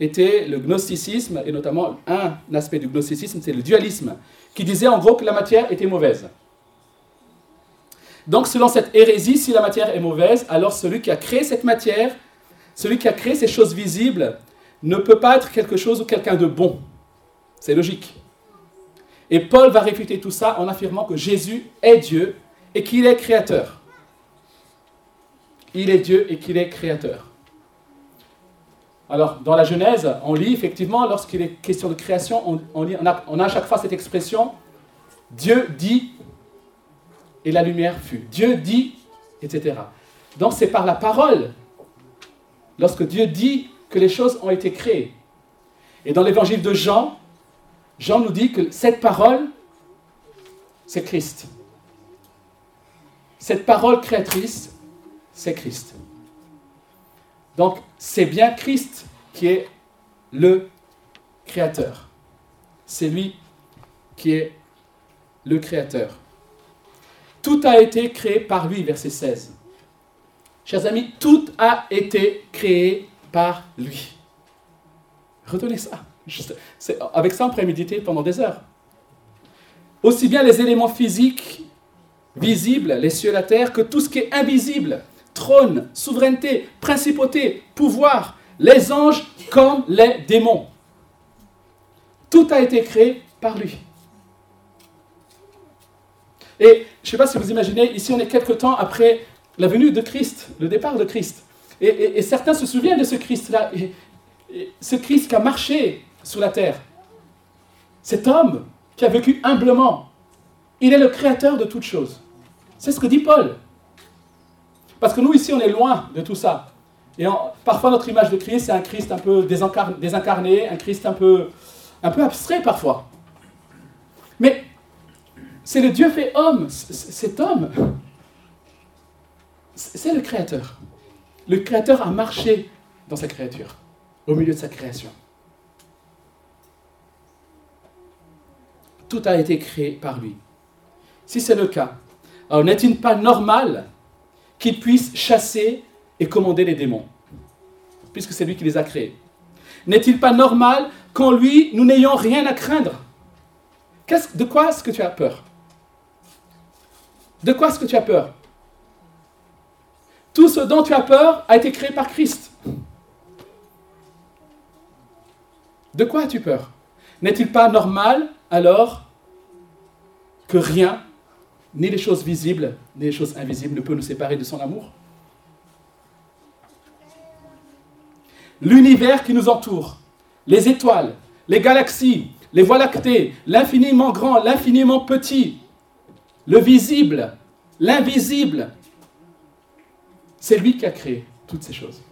était 0.00 0.46
le 0.46 0.58
gnosticisme, 0.58 1.42
et 1.46 1.52
notamment 1.52 1.98
un 2.06 2.34
aspect 2.54 2.78
du 2.78 2.88
gnosticisme, 2.88 3.40
c'est 3.42 3.52
le 3.52 3.62
dualisme, 3.62 4.16
qui 4.54 4.64
disait 4.64 4.86
en 4.86 4.98
gros 4.98 5.14
que 5.14 5.24
la 5.24 5.32
matière 5.32 5.70
était 5.72 5.86
mauvaise. 5.86 6.28
Donc 8.26 8.46
selon 8.46 8.68
cette 8.68 8.94
hérésie, 8.94 9.38
si 9.38 9.52
la 9.52 9.60
matière 9.60 9.94
est 9.94 10.00
mauvaise, 10.00 10.44
alors 10.48 10.72
celui 10.72 11.00
qui 11.00 11.10
a 11.10 11.16
créé 11.16 11.44
cette 11.44 11.64
matière, 11.64 12.14
celui 12.74 12.98
qui 12.98 13.08
a 13.08 13.12
créé 13.12 13.34
ces 13.34 13.46
choses 13.46 13.74
visibles, 13.74 14.38
ne 14.82 14.96
peut 14.96 15.20
pas 15.20 15.36
être 15.36 15.50
quelque 15.52 15.76
chose 15.76 16.00
ou 16.00 16.04
quelqu'un 16.04 16.34
de 16.34 16.46
bon. 16.46 16.80
C'est 17.60 17.74
logique. 17.74 18.14
Et 19.30 19.40
Paul 19.40 19.70
va 19.70 19.80
réfuter 19.80 20.20
tout 20.20 20.30
ça 20.30 20.60
en 20.60 20.68
affirmant 20.68 21.04
que 21.04 21.16
Jésus 21.16 21.66
est 21.82 21.98
Dieu 21.98 22.36
et 22.74 22.82
qu'il 22.82 23.06
est 23.06 23.16
créateur 23.16 23.80
il 25.76 25.90
est 25.90 25.98
Dieu 25.98 26.26
et 26.32 26.38
qu'il 26.38 26.56
est 26.56 26.68
créateur. 26.68 27.26
Alors, 29.08 29.40
dans 29.40 29.54
la 29.54 29.64
Genèse, 29.64 30.10
on 30.24 30.34
lit 30.34 30.52
effectivement, 30.52 31.06
lorsqu'il 31.06 31.40
est 31.40 31.50
question 31.62 31.88
de 31.88 31.94
création, 31.94 32.42
on, 32.48 32.56
a, 33.06 33.24
on, 33.28 33.38
a, 33.38 33.44
à 33.44 33.48
chaque 33.48 33.66
fois 33.66 33.78
cette 33.78 33.92
expression 33.92 34.52
Dieu 35.30 35.68
dit 35.78 36.12
et 37.44 37.52
la 37.52 37.62
lumière 37.62 37.96
fut. 38.00 38.26
Dieu 38.30 38.56
dit, 38.56 38.96
etc. 39.42 39.76
Donc, 40.38 40.52
c'est 40.52 40.66
par 40.66 40.84
la 40.84 40.94
parole, 40.94 41.52
lorsque 42.78 43.06
Dieu 43.06 43.26
dit 43.26 43.68
que 43.88 43.98
les 43.98 44.08
choses 44.08 44.38
ont 44.42 44.50
été 44.50 44.72
créées. 44.72 45.12
Et 46.04 46.12
dans 46.12 46.22
l'évangile 46.22 46.60
de 46.60 46.74
Jean, 46.74 47.18
Jean 47.98 48.20
nous 48.20 48.30
dit 48.30 48.52
que 48.52 48.70
cette 48.70 49.00
parole, 49.00 49.46
c'est 50.86 51.02
Christ. 51.02 51.46
Cette 53.38 53.64
parole 53.64 54.00
créatrice, 54.00 54.74
c'est 55.32 55.54
Christ. 55.54 55.94
Donc, 57.56 57.78
c'est 57.98 58.26
bien 58.26 58.50
Christ 58.52 59.06
qui 59.32 59.46
est 59.46 59.68
le 60.32 60.68
Créateur. 61.46 62.08
C'est 62.84 63.08
lui 63.08 63.36
qui 64.16 64.32
est 64.32 64.52
le 65.44 65.58
Créateur. 65.58 66.18
Tout 67.42 67.60
a 67.64 67.80
été 67.80 68.10
créé 68.10 68.40
par 68.40 68.68
lui, 68.68 68.82
verset 68.82 69.10
16. 69.10 69.54
Chers 70.64 70.84
amis, 70.84 71.12
tout 71.20 71.46
a 71.58 71.86
été 71.90 72.44
créé 72.50 73.08
par 73.30 73.62
lui. 73.78 74.16
Retenez 75.46 75.78
ça. 75.78 76.04
avec 77.14 77.32
ça, 77.32 77.46
on 77.46 77.50
pourrait 77.50 77.66
méditer 77.66 78.00
pendant 78.00 78.22
des 78.22 78.40
heures. 78.40 78.62
Aussi 80.02 80.28
bien 80.28 80.42
les 80.42 80.60
éléments 80.60 80.88
physiques, 80.88 81.62
visibles, 82.34 82.94
les 82.94 83.10
cieux 83.10 83.30
et 83.30 83.32
la 83.32 83.44
terre, 83.44 83.72
que 83.72 83.80
tout 83.80 84.00
ce 84.00 84.08
qui 84.08 84.18
est 84.18 84.34
invisible, 84.34 85.02
trône, 85.36 85.88
souveraineté, 85.94 86.68
principauté, 86.80 87.62
pouvoir, 87.76 88.36
les 88.58 88.90
anges 88.90 89.22
comme 89.50 89.84
les 89.86 90.24
démons. 90.26 90.66
Tout 92.30 92.48
a 92.50 92.60
été 92.60 92.82
créé 92.82 93.22
par 93.40 93.56
lui. 93.56 93.76
Et 96.58 96.86
je 97.02 97.08
ne 97.08 97.10
sais 97.10 97.16
pas 97.18 97.26
si 97.26 97.38
vous 97.38 97.50
imaginez, 97.50 97.92
ici 97.94 98.12
on 98.12 98.18
est 98.18 98.26
quelque 98.26 98.54
temps 98.54 98.74
après 98.74 99.26
la 99.58 99.68
venue 99.68 99.92
de 99.92 100.00
Christ, 100.00 100.48
le 100.58 100.68
départ 100.68 100.96
de 100.96 101.04
Christ. 101.04 101.44
Et, 101.80 102.22
certains 102.22 102.54
se 102.54 102.64
souviennent 102.64 102.98
de 102.98 103.04
ce 103.04 103.16
Christ-là, 103.16 103.70
ce 104.80 104.96
Christ 104.96 105.28
qui 105.28 105.34
a 105.34 105.38
marché 105.38 106.02
sur 106.22 106.40
la 106.40 106.48
terre. 106.48 106.80
Cet 108.02 108.26
homme 108.26 108.64
qui 108.96 109.04
a 109.04 109.08
vécu 109.08 109.40
humblement. 109.44 110.08
Il 110.80 110.94
est 110.94 110.98
le 110.98 111.08
créateur 111.08 111.58
de 111.58 111.64
toutes 111.64 111.82
choses. 111.82 112.20
C'est 112.78 112.92
ce 112.92 113.00
que 113.00 113.06
dit 113.06 113.18
Paul. 113.18 113.56
Parce 115.00 115.14
que 115.14 115.20
nous, 115.20 115.32
ici, 115.34 115.52
on 115.52 115.60
est 115.60 115.68
loin 115.68 116.08
de 116.14 116.20
tout 116.20 116.34
ça. 116.34 116.72
Et 117.18 117.26
parfois, 117.64 117.90
notre 117.90 118.08
image 118.08 118.30
de 118.30 118.36
Christ, 118.36 118.66
c'est 118.66 118.72
un 118.72 118.80
Christ 118.80 119.10
un 119.12 119.18
peu 119.18 119.44
désincarné, 119.44 120.68
un 120.68 120.76
Christ 120.76 121.06
un 121.06 121.12
peu, 121.12 121.50
un 122.02 122.10
peu 122.10 122.22
abstrait 122.22 122.62
parfois. 122.62 123.06
Mais 124.38 124.64
c'est 125.64 125.80
le 125.80 125.90
Dieu 125.90 126.10
fait 126.10 126.32
homme, 126.34 126.68
cet 126.68 127.40
homme. 127.40 127.70
C'est 129.74 130.14
le 130.14 130.20
Créateur. 130.20 130.78
Le 131.48 131.58
Créateur 131.58 132.02
a 132.02 132.10
marché 132.10 132.70
dans 133.08 133.16
sa 133.16 133.28
créature, 133.28 133.76
au 134.26 134.34
milieu 134.34 134.52
de 134.52 134.58
sa 134.58 134.68
création. 134.68 135.10
Tout 139.08 139.22
a 139.24 139.36
été 139.36 139.58
créé 139.58 139.92
par 139.92 140.20
lui. 140.20 140.36
Si 141.24 141.40
c'est 141.40 141.54
le 141.54 141.68
cas, 141.68 141.94
alors 142.50 142.64
n'est-il 142.64 143.00
pas 143.00 143.14
normal 143.14 143.86
qu'il 144.58 144.80
puisse 144.80 145.14
chasser 145.14 145.84
et 146.18 146.28
commander 146.28 146.64
les 146.64 146.74
démons, 146.74 147.06
puisque 148.12 148.32
c'est 148.32 148.44
lui 148.44 148.56
qui 148.56 148.64
les 148.64 148.76
a 148.76 148.82
créés. 148.82 149.16
N'est-il 149.86 150.18
pas 150.18 150.32
normal 150.32 150.90
qu'en 151.12 151.30
lui, 151.30 151.70
nous 151.74 151.84
n'ayons 151.84 152.14
rien 152.14 152.46
à 152.46 152.52
craindre? 152.52 153.02
De 154.34 154.44
quoi 154.44 154.68
est-ce 154.68 154.82
que 154.82 154.90
tu 154.90 155.02
as 155.02 155.10
peur? 155.10 155.44
De 157.42 157.52
quoi 157.52 157.68
est-ce 157.68 157.78
que 157.78 157.84
tu 157.84 157.96
as 157.96 158.02
peur? 158.02 158.32
Tout 160.32 160.48
ce 160.48 160.60
dont 160.60 160.82
tu 160.82 160.92
as 160.92 161.02
peur 161.02 161.44
a 161.48 161.56
été 161.56 161.72
créé 161.72 161.90
par 161.90 162.08
Christ. 162.08 162.50
De 165.94 166.04
quoi 166.04 166.22
as-tu 166.22 166.40
peur? 166.40 166.70
N'est-il 167.22 167.50
pas 167.50 167.68
normal 167.70 168.28
alors 168.50 169.04
que 170.46 170.58
rien 170.58 171.02
ni 171.74 171.90
les 171.90 171.98
choses 171.98 172.24
visibles, 172.24 172.76
ni 172.96 173.06
les 173.06 173.12
choses 173.12 173.36
invisibles 173.36 173.74
ne 173.74 173.80
peuvent 173.80 173.96
nous 173.96 174.02
séparer 174.02 174.36
de 174.36 174.44
son 174.44 174.58
amour. 174.60 174.90
l'univers 178.60 179.24
qui 179.24 179.34
nous 179.34 179.48
entoure, 179.48 179.98
les 180.46 180.68
étoiles, 180.68 181.14
les 181.48 181.60
galaxies, 181.60 182.28
les 182.52 182.62
voies 182.62 182.78
lactées, 182.78 183.34
l'infiniment 183.46 184.12
grand, 184.12 184.42
l'infiniment 184.42 185.00
petit, 185.00 185.58
le 186.46 186.58
visible, 186.58 187.36
l'invisible. 187.80 188.70
C'est 190.38 190.58
lui 190.58 190.76
qui 190.76 190.86
a 190.86 190.90
créé 190.90 191.24
toutes 191.46 191.62
ces 191.62 191.72
choses. 191.72 192.02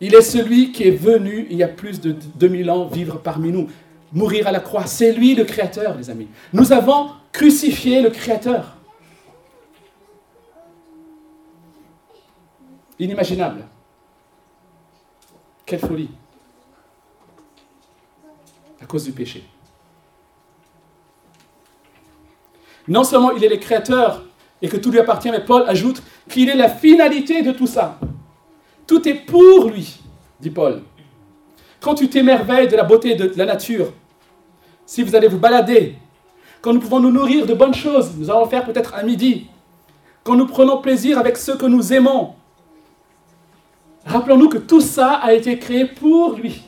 Il 0.00 0.14
est 0.14 0.22
celui 0.22 0.72
qui 0.72 0.84
est 0.84 0.90
venu 0.90 1.46
il 1.50 1.56
y 1.56 1.62
a 1.62 1.68
plus 1.68 2.00
de 2.00 2.12
2000 2.12 2.70
ans 2.70 2.86
vivre 2.86 3.18
parmi 3.18 3.50
nous, 3.50 3.68
mourir 4.16 4.46
à 4.48 4.52
la 4.52 4.60
croix. 4.60 4.86
C'est 4.86 5.12
lui 5.12 5.34
le 5.34 5.44
Créateur, 5.44 5.96
les 5.96 6.10
amis. 6.10 6.28
Nous 6.52 6.72
avons 6.72 7.10
crucifié 7.32 8.00
le 8.02 8.10
Créateur. 8.10 8.76
Inimaginable. 12.98 13.66
Quelle 15.66 15.80
folie. 15.80 16.10
À 18.80 18.86
cause 18.86 19.04
du 19.04 19.12
péché. 19.12 19.44
Non 22.88 23.04
seulement 23.04 23.32
il 23.32 23.44
est 23.44 23.48
le 23.48 23.56
créateur 23.56 24.24
et 24.62 24.68
que 24.68 24.76
tout 24.76 24.92
lui 24.92 25.00
appartient, 25.00 25.30
mais 25.30 25.44
Paul 25.44 25.64
ajoute 25.66 26.02
qu'il 26.28 26.48
est 26.48 26.54
la 26.54 26.68
finalité 26.68 27.42
de 27.42 27.50
tout 27.50 27.66
ça. 27.66 27.98
Tout 28.86 29.06
est 29.08 29.26
pour 29.26 29.68
lui, 29.68 29.98
dit 30.40 30.50
Paul. 30.50 30.82
Quand 31.80 31.96
tu 31.96 32.08
t'émerveilles 32.08 32.68
de 32.68 32.76
la 32.76 32.84
beauté 32.84 33.16
de 33.16 33.32
la 33.36 33.44
nature, 33.44 33.92
si 34.86 35.02
vous 35.02 35.14
allez 35.14 35.28
vous 35.28 35.38
balader, 35.38 35.96
quand 36.62 36.72
nous 36.72 36.80
pouvons 36.80 37.00
nous 37.00 37.10
nourrir 37.10 37.44
de 37.46 37.54
bonnes 37.54 37.74
choses, 37.74 38.12
nous 38.16 38.30
allons 38.30 38.46
faire 38.46 38.64
peut-être 38.64 38.94
à 38.94 39.02
midi, 39.02 39.48
quand 40.24 40.36
nous 40.36 40.46
prenons 40.46 40.80
plaisir 40.80 41.18
avec 41.18 41.36
ceux 41.36 41.56
que 41.56 41.66
nous 41.66 41.92
aimons, 41.92 42.34
rappelons-nous 44.04 44.48
que 44.48 44.58
tout 44.58 44.80
ça 44.80 45.14
a 45.14 45.32
été 45.32 45.58
créé 45.58 45.84
pour 45.84 46.32
lui. 46.32 46.62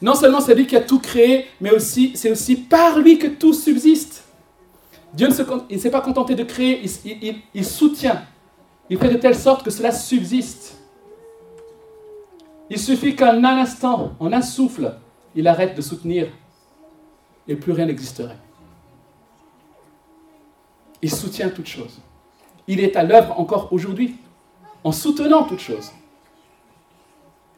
Non 0.00 0.14
seulement 0.14 0.40
c'est 0.40 0.54
lui 0.54 0.66
qui 0.66 0.76
a 0.76 0.80
tout 0.80 1.00
créé, 1.00 1.46
mais 1.60 1.72
aussi 1.72 2.12
c'est 2.14 2.30
aussi 2.30 2.54
par 2.56 2.98
lui 2.98 3.18
que 3.18 3.26
tout 3.26 3.52
subsiste. 3.52 4.24
Dieu 5.12 5.28
ne 5.28 5.78
s'est 5.78 5.90
pas 5.90 6.00
contenté 6.00 6.34
de 6.34 6.44
créer, 6.44 6.82
il 7.54 7.64
soutient, 7.64 8.22
il 8.90 8.98
fait 8.98 9.08
de 9.08 9.16
telle 9.16 9.34
sorte 9.34 9.64
que 9.64 9.70
cela 9.70 9.90
subsiste. 9.90 10.76
Il 12.70 12.78
suffit 12.78 13.16
qu'en 13.16 13.42
un 13.44 13.58
instant, 13.58 14.12
en 14.20 14.32
un 14.32 14.42
souffle, 14.42 14.94
il 15.34 15.46
arrête 15.48 15.76
de 15.76 15.80
soutenir 15.80 16.28
et 17.46 17.56
plus 17.56 17.72
rien 17.72 17.86
n'existerait. 17.86 18.36
Il 21.00 21.10
soutient 21.10 21.48
toutes 21.48 21.66
choses. 21.66 21.98
Il 22.66 22.80
est 22.80 22.96
à 22.96 23.02
l'œuvre 23.02 23.38
encore 23.40 23.72
aujourd'hui, 23.72 24.16
en 24.84 24.92
soutenant 24.92 25.44
toutes 25.44 25.60
choses. 25.60 25.92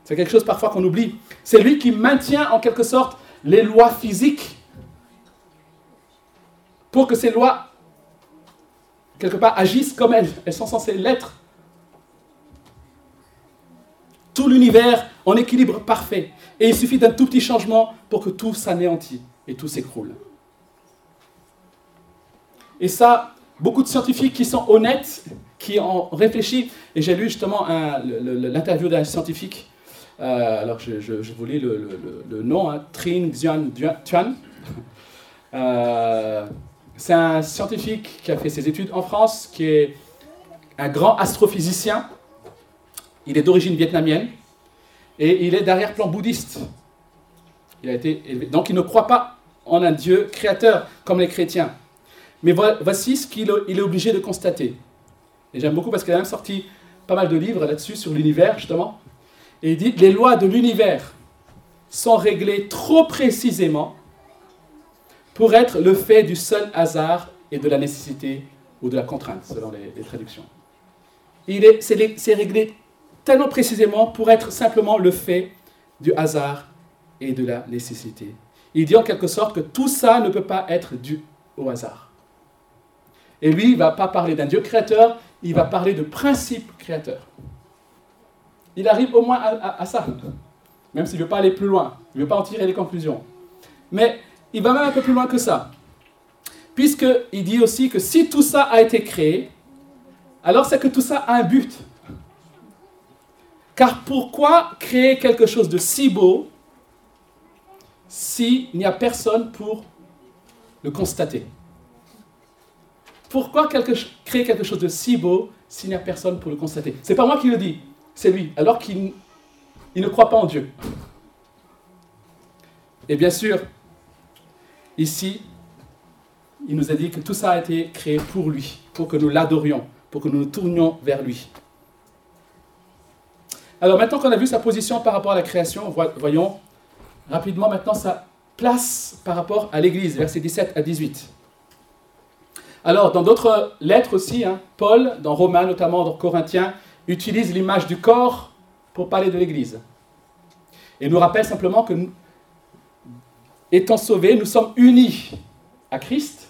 C'est 0.04 0.14
quelque 0.14 0.30
chose 0.30 0.44
parfois 0.44 0.70
qu'on 0.70 0.84
oublie. 0.84 1.16
C'est 1.42 1.60
lui 1.60 1.78
qui 1.78 1.90
maintient 1.90 2.50
en 2.50 2.60
quelque 2.60 2.82
sorte 2.82 3.18
les 3.42 3.62
lois 3.62 3.90
physiques 3.90 4.56
pour 6.90 7.06
que 7.06 7.14
ces 7.14 7.30
lois 7.30 7.70
quelque 9.20 9.36
part, 9.36 9.56
agissent 9.56 9.92
comme 9.92 10.14
elles. 10.14 10.30
Elles 10.44 10.52
sont 10.52 10.66
censées 10.66 10.94
l'être. 10.94 11.34
Tout 14.40 14.48
l'univers 14.48 15.06
en 15.26 15.36
équilibre 15.36 15.80
parfait. 15.80 16.30
Et 16.58 16.70
il 16.70 16.74
suffit 16.74 16.96
d'un 16.96 17.10
tout 17.10 17.26
petit 17.26 17.42
changement 17.42 17.92
pour 18.08 18.24
que 18.24 18.30
tout 18.30 18.54
s'anéantit 18.54 19.20
et 19.46 19.54
tout 19.54 19.68
s'écroule. 19.68 20.14
Et 22.80 22.88
ça, 22.88 23.34
beaucoup 23.60 23.82
de 23.82 23.88
scientifiques 23.88 24.32
qui 24.32 24.46
sont 24.46 24.64
honnêtes, 24.66 25.24
qui 25.58 25.78
ont 25.78 26.08
réfléchi, 26.08 26.70
et 26.94 27.02
j'ai 27.02 27.14
lu 27.14 27.24
justement 27.24 27.66
l'interview 27.68 28.88
d'un 28.88 29.04
scientifique, 29.04 29.70
euh, 30.20 30.62
alors 30.62 30.78
je, 30.78 31.32
vous 31.36 31.44
lis 31.44 31.60
le, 31.60 32.42
nom, 32.42 32.70
hein, 32.70 32.82
Trin 32.94 33.28
Xian 33.28 33.66
Tuan. 34.06 34.36
Euh, 35.52 36.46
c'est 36.96 37.12
un 37.12 37.42
scientifique 37.42 38.20
qui 38.22 38.32
a 38.32 38.38
fait 38.38 38.48
ses 38.48 38.66
études 38.68 38.88
en 38.92 39.02
France, 39.02 39.50
qui 39.52 39.64
est 39.66 39.96
un 40.78 40.88
grand 40.88 41.16
astrophysicien. 41.16 42.08
Il 43.30 43.38
est 43.38 43.42
d'origine 43.42 43.76
vietnamienne 43.76 44.28
et 45.16 45.46
il 45.46 45.54
est 45.54 45.62
d'arrière-plan 45.62 46.08
bouddhiste. 46.08 46.58
Il 47.84 47.88
a 47.88 47.92
été 47.92 48.16
Donc 48.50 48.70
il 48.70 48.74
ne 48.74 48.80
croit 48.80 49.06
pas 49.06 49.36
en 49.66 49.84
un 49.84 49.92
Dieu 49.92 50.28
créateur 50.32 50.88
comme 51.04 51.20
les 51.20 51.28
chrétiens. 51.28 51.72
Mais 52.42 52.50
voici 52.50 53.16
ce 53.16 53.28
qu'il 53.28 53.48
est 53.48 53.80
obligé 53.80 54.12
de 54.12 54.18
constater. 54.18 54.74
Et 55.54 55.60
j'aime 55.60 55.74
beaucoup 55.74 55.92
parce 55.92 56.02
qu'il 56.02 56.12
a 56.12 56.16
même 56.16 56.24
sorti 56.24 56.64
pas 57.06 57.14
mal 57.14 57.28
de 57.28 57.36
livres 57.36 57.64
là-dessus, 57.64 57.94
sur 57.94 58.12
l'univers 58.12 58.58
justement. 58.58 58.98
Et 59.62 59.72
il 59.72 59.76
dit, 59.76 59.92
les 59.92 60.10
lois 60.10 60.34
de 60.34 60.48
l'univers 60.48 61.14
sont 61.88 62.16
réglées 62.16 62.66
trop 62.66 63.04
précisément 63.04 63.94
pour 65.34 65.54
être 65.54 65.78
le 65.78 65.94
fait 65.94 66.24
du 66.24 66.34
seul 66.34 66.68
hasard 66.74 67.30
et 67.52 67.58
de 67.58 67.68
la 67.68 67.78
nécessité 67.78 68.42
ou 68.82 68.88
de 68.88 68.96
la 68.96 69.02
contrainte, 69.02 69.44
selon 69.44 69.70
les, 69.70 70.02
traductions. 70.02 70.44
C'est 71.46 72.34
réglé 72.34 72.74
tellement 73.24 73.48
précisément 73.48 74.06
pour 74.06 74.30
être 74.30 74.52
simplement 74.52 74.98
le 74.98 75.10
fait 75.10 75.52
du 76.00 76.12
hasard 76.14 76.66
et 77.20 77.32
de 77.32 77.44
la 77.44 77.64
nécessité. 77.68 78.34
Il 78.74 78.86
dit 78.86 78.96
en 78.96 79.02
quelque 79.02 79.26
sorte 79.26 79.54
que 79.54 79.60
tout 79.60 79.88
ça 79.88 80.20
ne 80.20 80.28
peut 80.28 80.44
pas 80.44 80.66
être 80.68 80.94
dû 80.94 81.20
au 81.56 81.68
hasard. 81.68 82.10
Et 83.42 83.52
lui, 83.52 83.64
il 83.64 83.72
ne 83.72 83.78
va 83.78 83.90
pas 83.92 84.08
parler 84.08 84.34
d'un 84.34 84.46
Dieu 84.46 84.60
créateur, 84.60 85.18
il 85.42 85.54
va 85.54 85.64
parler 85.64 85.94
de 85.94 86.02
principe 86.02 86.76
créateur. 86.78 87.26
Il 88.76 88.86
arrive 88.88 89.14
au 89.14 89.22
moins 89.22 89.38
à, 89.40 89.84
ça, 89.86 90.06
même 90.94 91.06
s'il 91.06 91.18
ne 91.18 91.24
veut 91.24 91.28
pas 91.28 91.38
aller 91.38 91.50
plus 91.50 91.66
loin, 91.66 91.96
il 92.14 92.18
ne 92.18 92.22
veut 92.24 92.28
pas 92.28 92.36
en 92.36 92.42
tirer 92.42 92.66
les 92.66 92.72
conclusions. 92.72 93.22
Mais 93.90 94.20
il 94.52 94.62
va 94.62 94.72
même 94.72 94.84
un 94.84 94.92
peu 94.92 95.00
plus 95.00 95.12
loin 95.12 95.26
que 95.26 95.38
ça. 95.38 95.70
Puisqu'il 96.74 97.44
dit 97.44 97.60
aussi 97.60 97.88
que 97.88 97.98
si 97.98 98.28
tout 98.28 98.42
ça 98.42 98.62
a 98.62 98.80
été 98.80 99.02
créé, 99.02 99.50
alors 100.44 100.66
c'est 100.66 100.78
que 100.78 100.88
tout 100.88 101.00
ça 101.00 101.18
a 101.18 101.34
un 101.34 101.42
but. 101.42 101.78
Car 103.80 104.04
pourquoi 104.04 104.72
créer 104.78 105.18
quelque 105.18 105.46
chose 105.46 105.70
de 105.70 105.78
si 105.78 106.10
beau 106.10 106.50
s'il 108.06 108.68
n'y 108.74 108.84
a 108.84 108.92
personne 108.92 109.50
pour 109.52 109.84
le 110.82 110.90
constater? 110.90 111.46
Pourquoi 113.30 113.68
créer 113.68 114.44
quelque 114.44 114.64
chose 114.64 114.80
de 114.80 114.88
si 114.88 115.16
beau 115.16 115.48
s'il 115.66 115.88
n'y 115.88 115.94
a 115.94 115.98
personne 115.98 116.38
pour 116.38 116.50
le 116.50 116.58
constater? 116.58 116.94
C'est 117.00 117.14
pas 117.14 117.24
moi 117.24 117.38
qui 117.40 117.48
le 117.48 117.56
dis, 117.56 117.78
c'est 118.14 118.30
lui, 118.30 118.52
alors 118.54 118.78
qu'il 118.78 119.14
ne 119.96 120.08
croit 120.08 120.28
pas 120.28 120.36
en 120.36 120.44
Dieu. 120.44 120.68
Et 123.08 123.16
bien 123.16 123.30
sûr, 123.30 123.60
Ici, 124.98 125.40
il 126.68 126.76
nous 126.76 126.90
a 126.90 126.94
dit 126.94 127.08
que 127.08 127.20
tout 127.20 127.32
ça 127.32 127.52
a 127.52 127.58
été 127.58 127.88
créé 127.88 128.18
pour 128.18 128.50
lui, 128.50 128.80
pour 128.92 129.08
que 129.08 129.16
nous 129.16 129.30
l'adorions, 129.30 129.86
pour 130.10 130.20
que 130.20 130.28
nous 130.28 130.40
nous 130.40 130.50
tournions 130.50 130.98
vers 131.02 131.22
lui. 131.22 131.48
Alors 133.80 133.98
maintenant 133.98 134.18
qu'on 134.18 134.30
a 134.30 134.36
vu 134.36 134.46
sa 134.46 134.58
position 134.58 135.00
par 135.00 135.14
rapport 135.14 135.32
à 135.32 135.34
la 135.34 135.42
création, 135.42 135.94
voyons 136.16 136.58
rapidement 137.30 137.68
maintenant 137.70 137.94
sa 137.94 138.26
place 138.56 139.18
par 139.24 139.36
rapport 139.36 139.70
à 139.72 139.80
l'Église, 139.80 140.18
versets 140.18 140.40
17 140.40 140.76
à 140.76 140.82
18. 140.82 141.30
Alors, 142.84 143.12
dans 143.12 143.22
d'autres 143.22 143.72
lettres 143.80 144.14
aussi, 144.14 144.44
hein, 144.44 144.60
Paul, 144.76 145.16
dans 145.22 145.34
Romains 145.34 145.66
notamment, 145.66 146.04
dans 146.04 146.12
Corinthiens, 146.12 146.74
utilise 147.08 147.54
l'image 147.54 147.86
du 147.86 147.98
corps 147.98 148.52
pour 148.92 149.08
parler 149.08 149.30
de 149.30 149.38
l'Église. 149.38 149.80
Et 151.00 151.08
nous 151.08 151.18
rappelle 151.18 151.44
simplement 151.44 151.82
que 151.82 151.94
étant 153.72 153.96
sauvés, 153.96 154.36
nous 154.36 154.44
sommes 154.44 154.72
unis 154.76 155.30
à 155.90 155.98
Christ, 155.98 156.48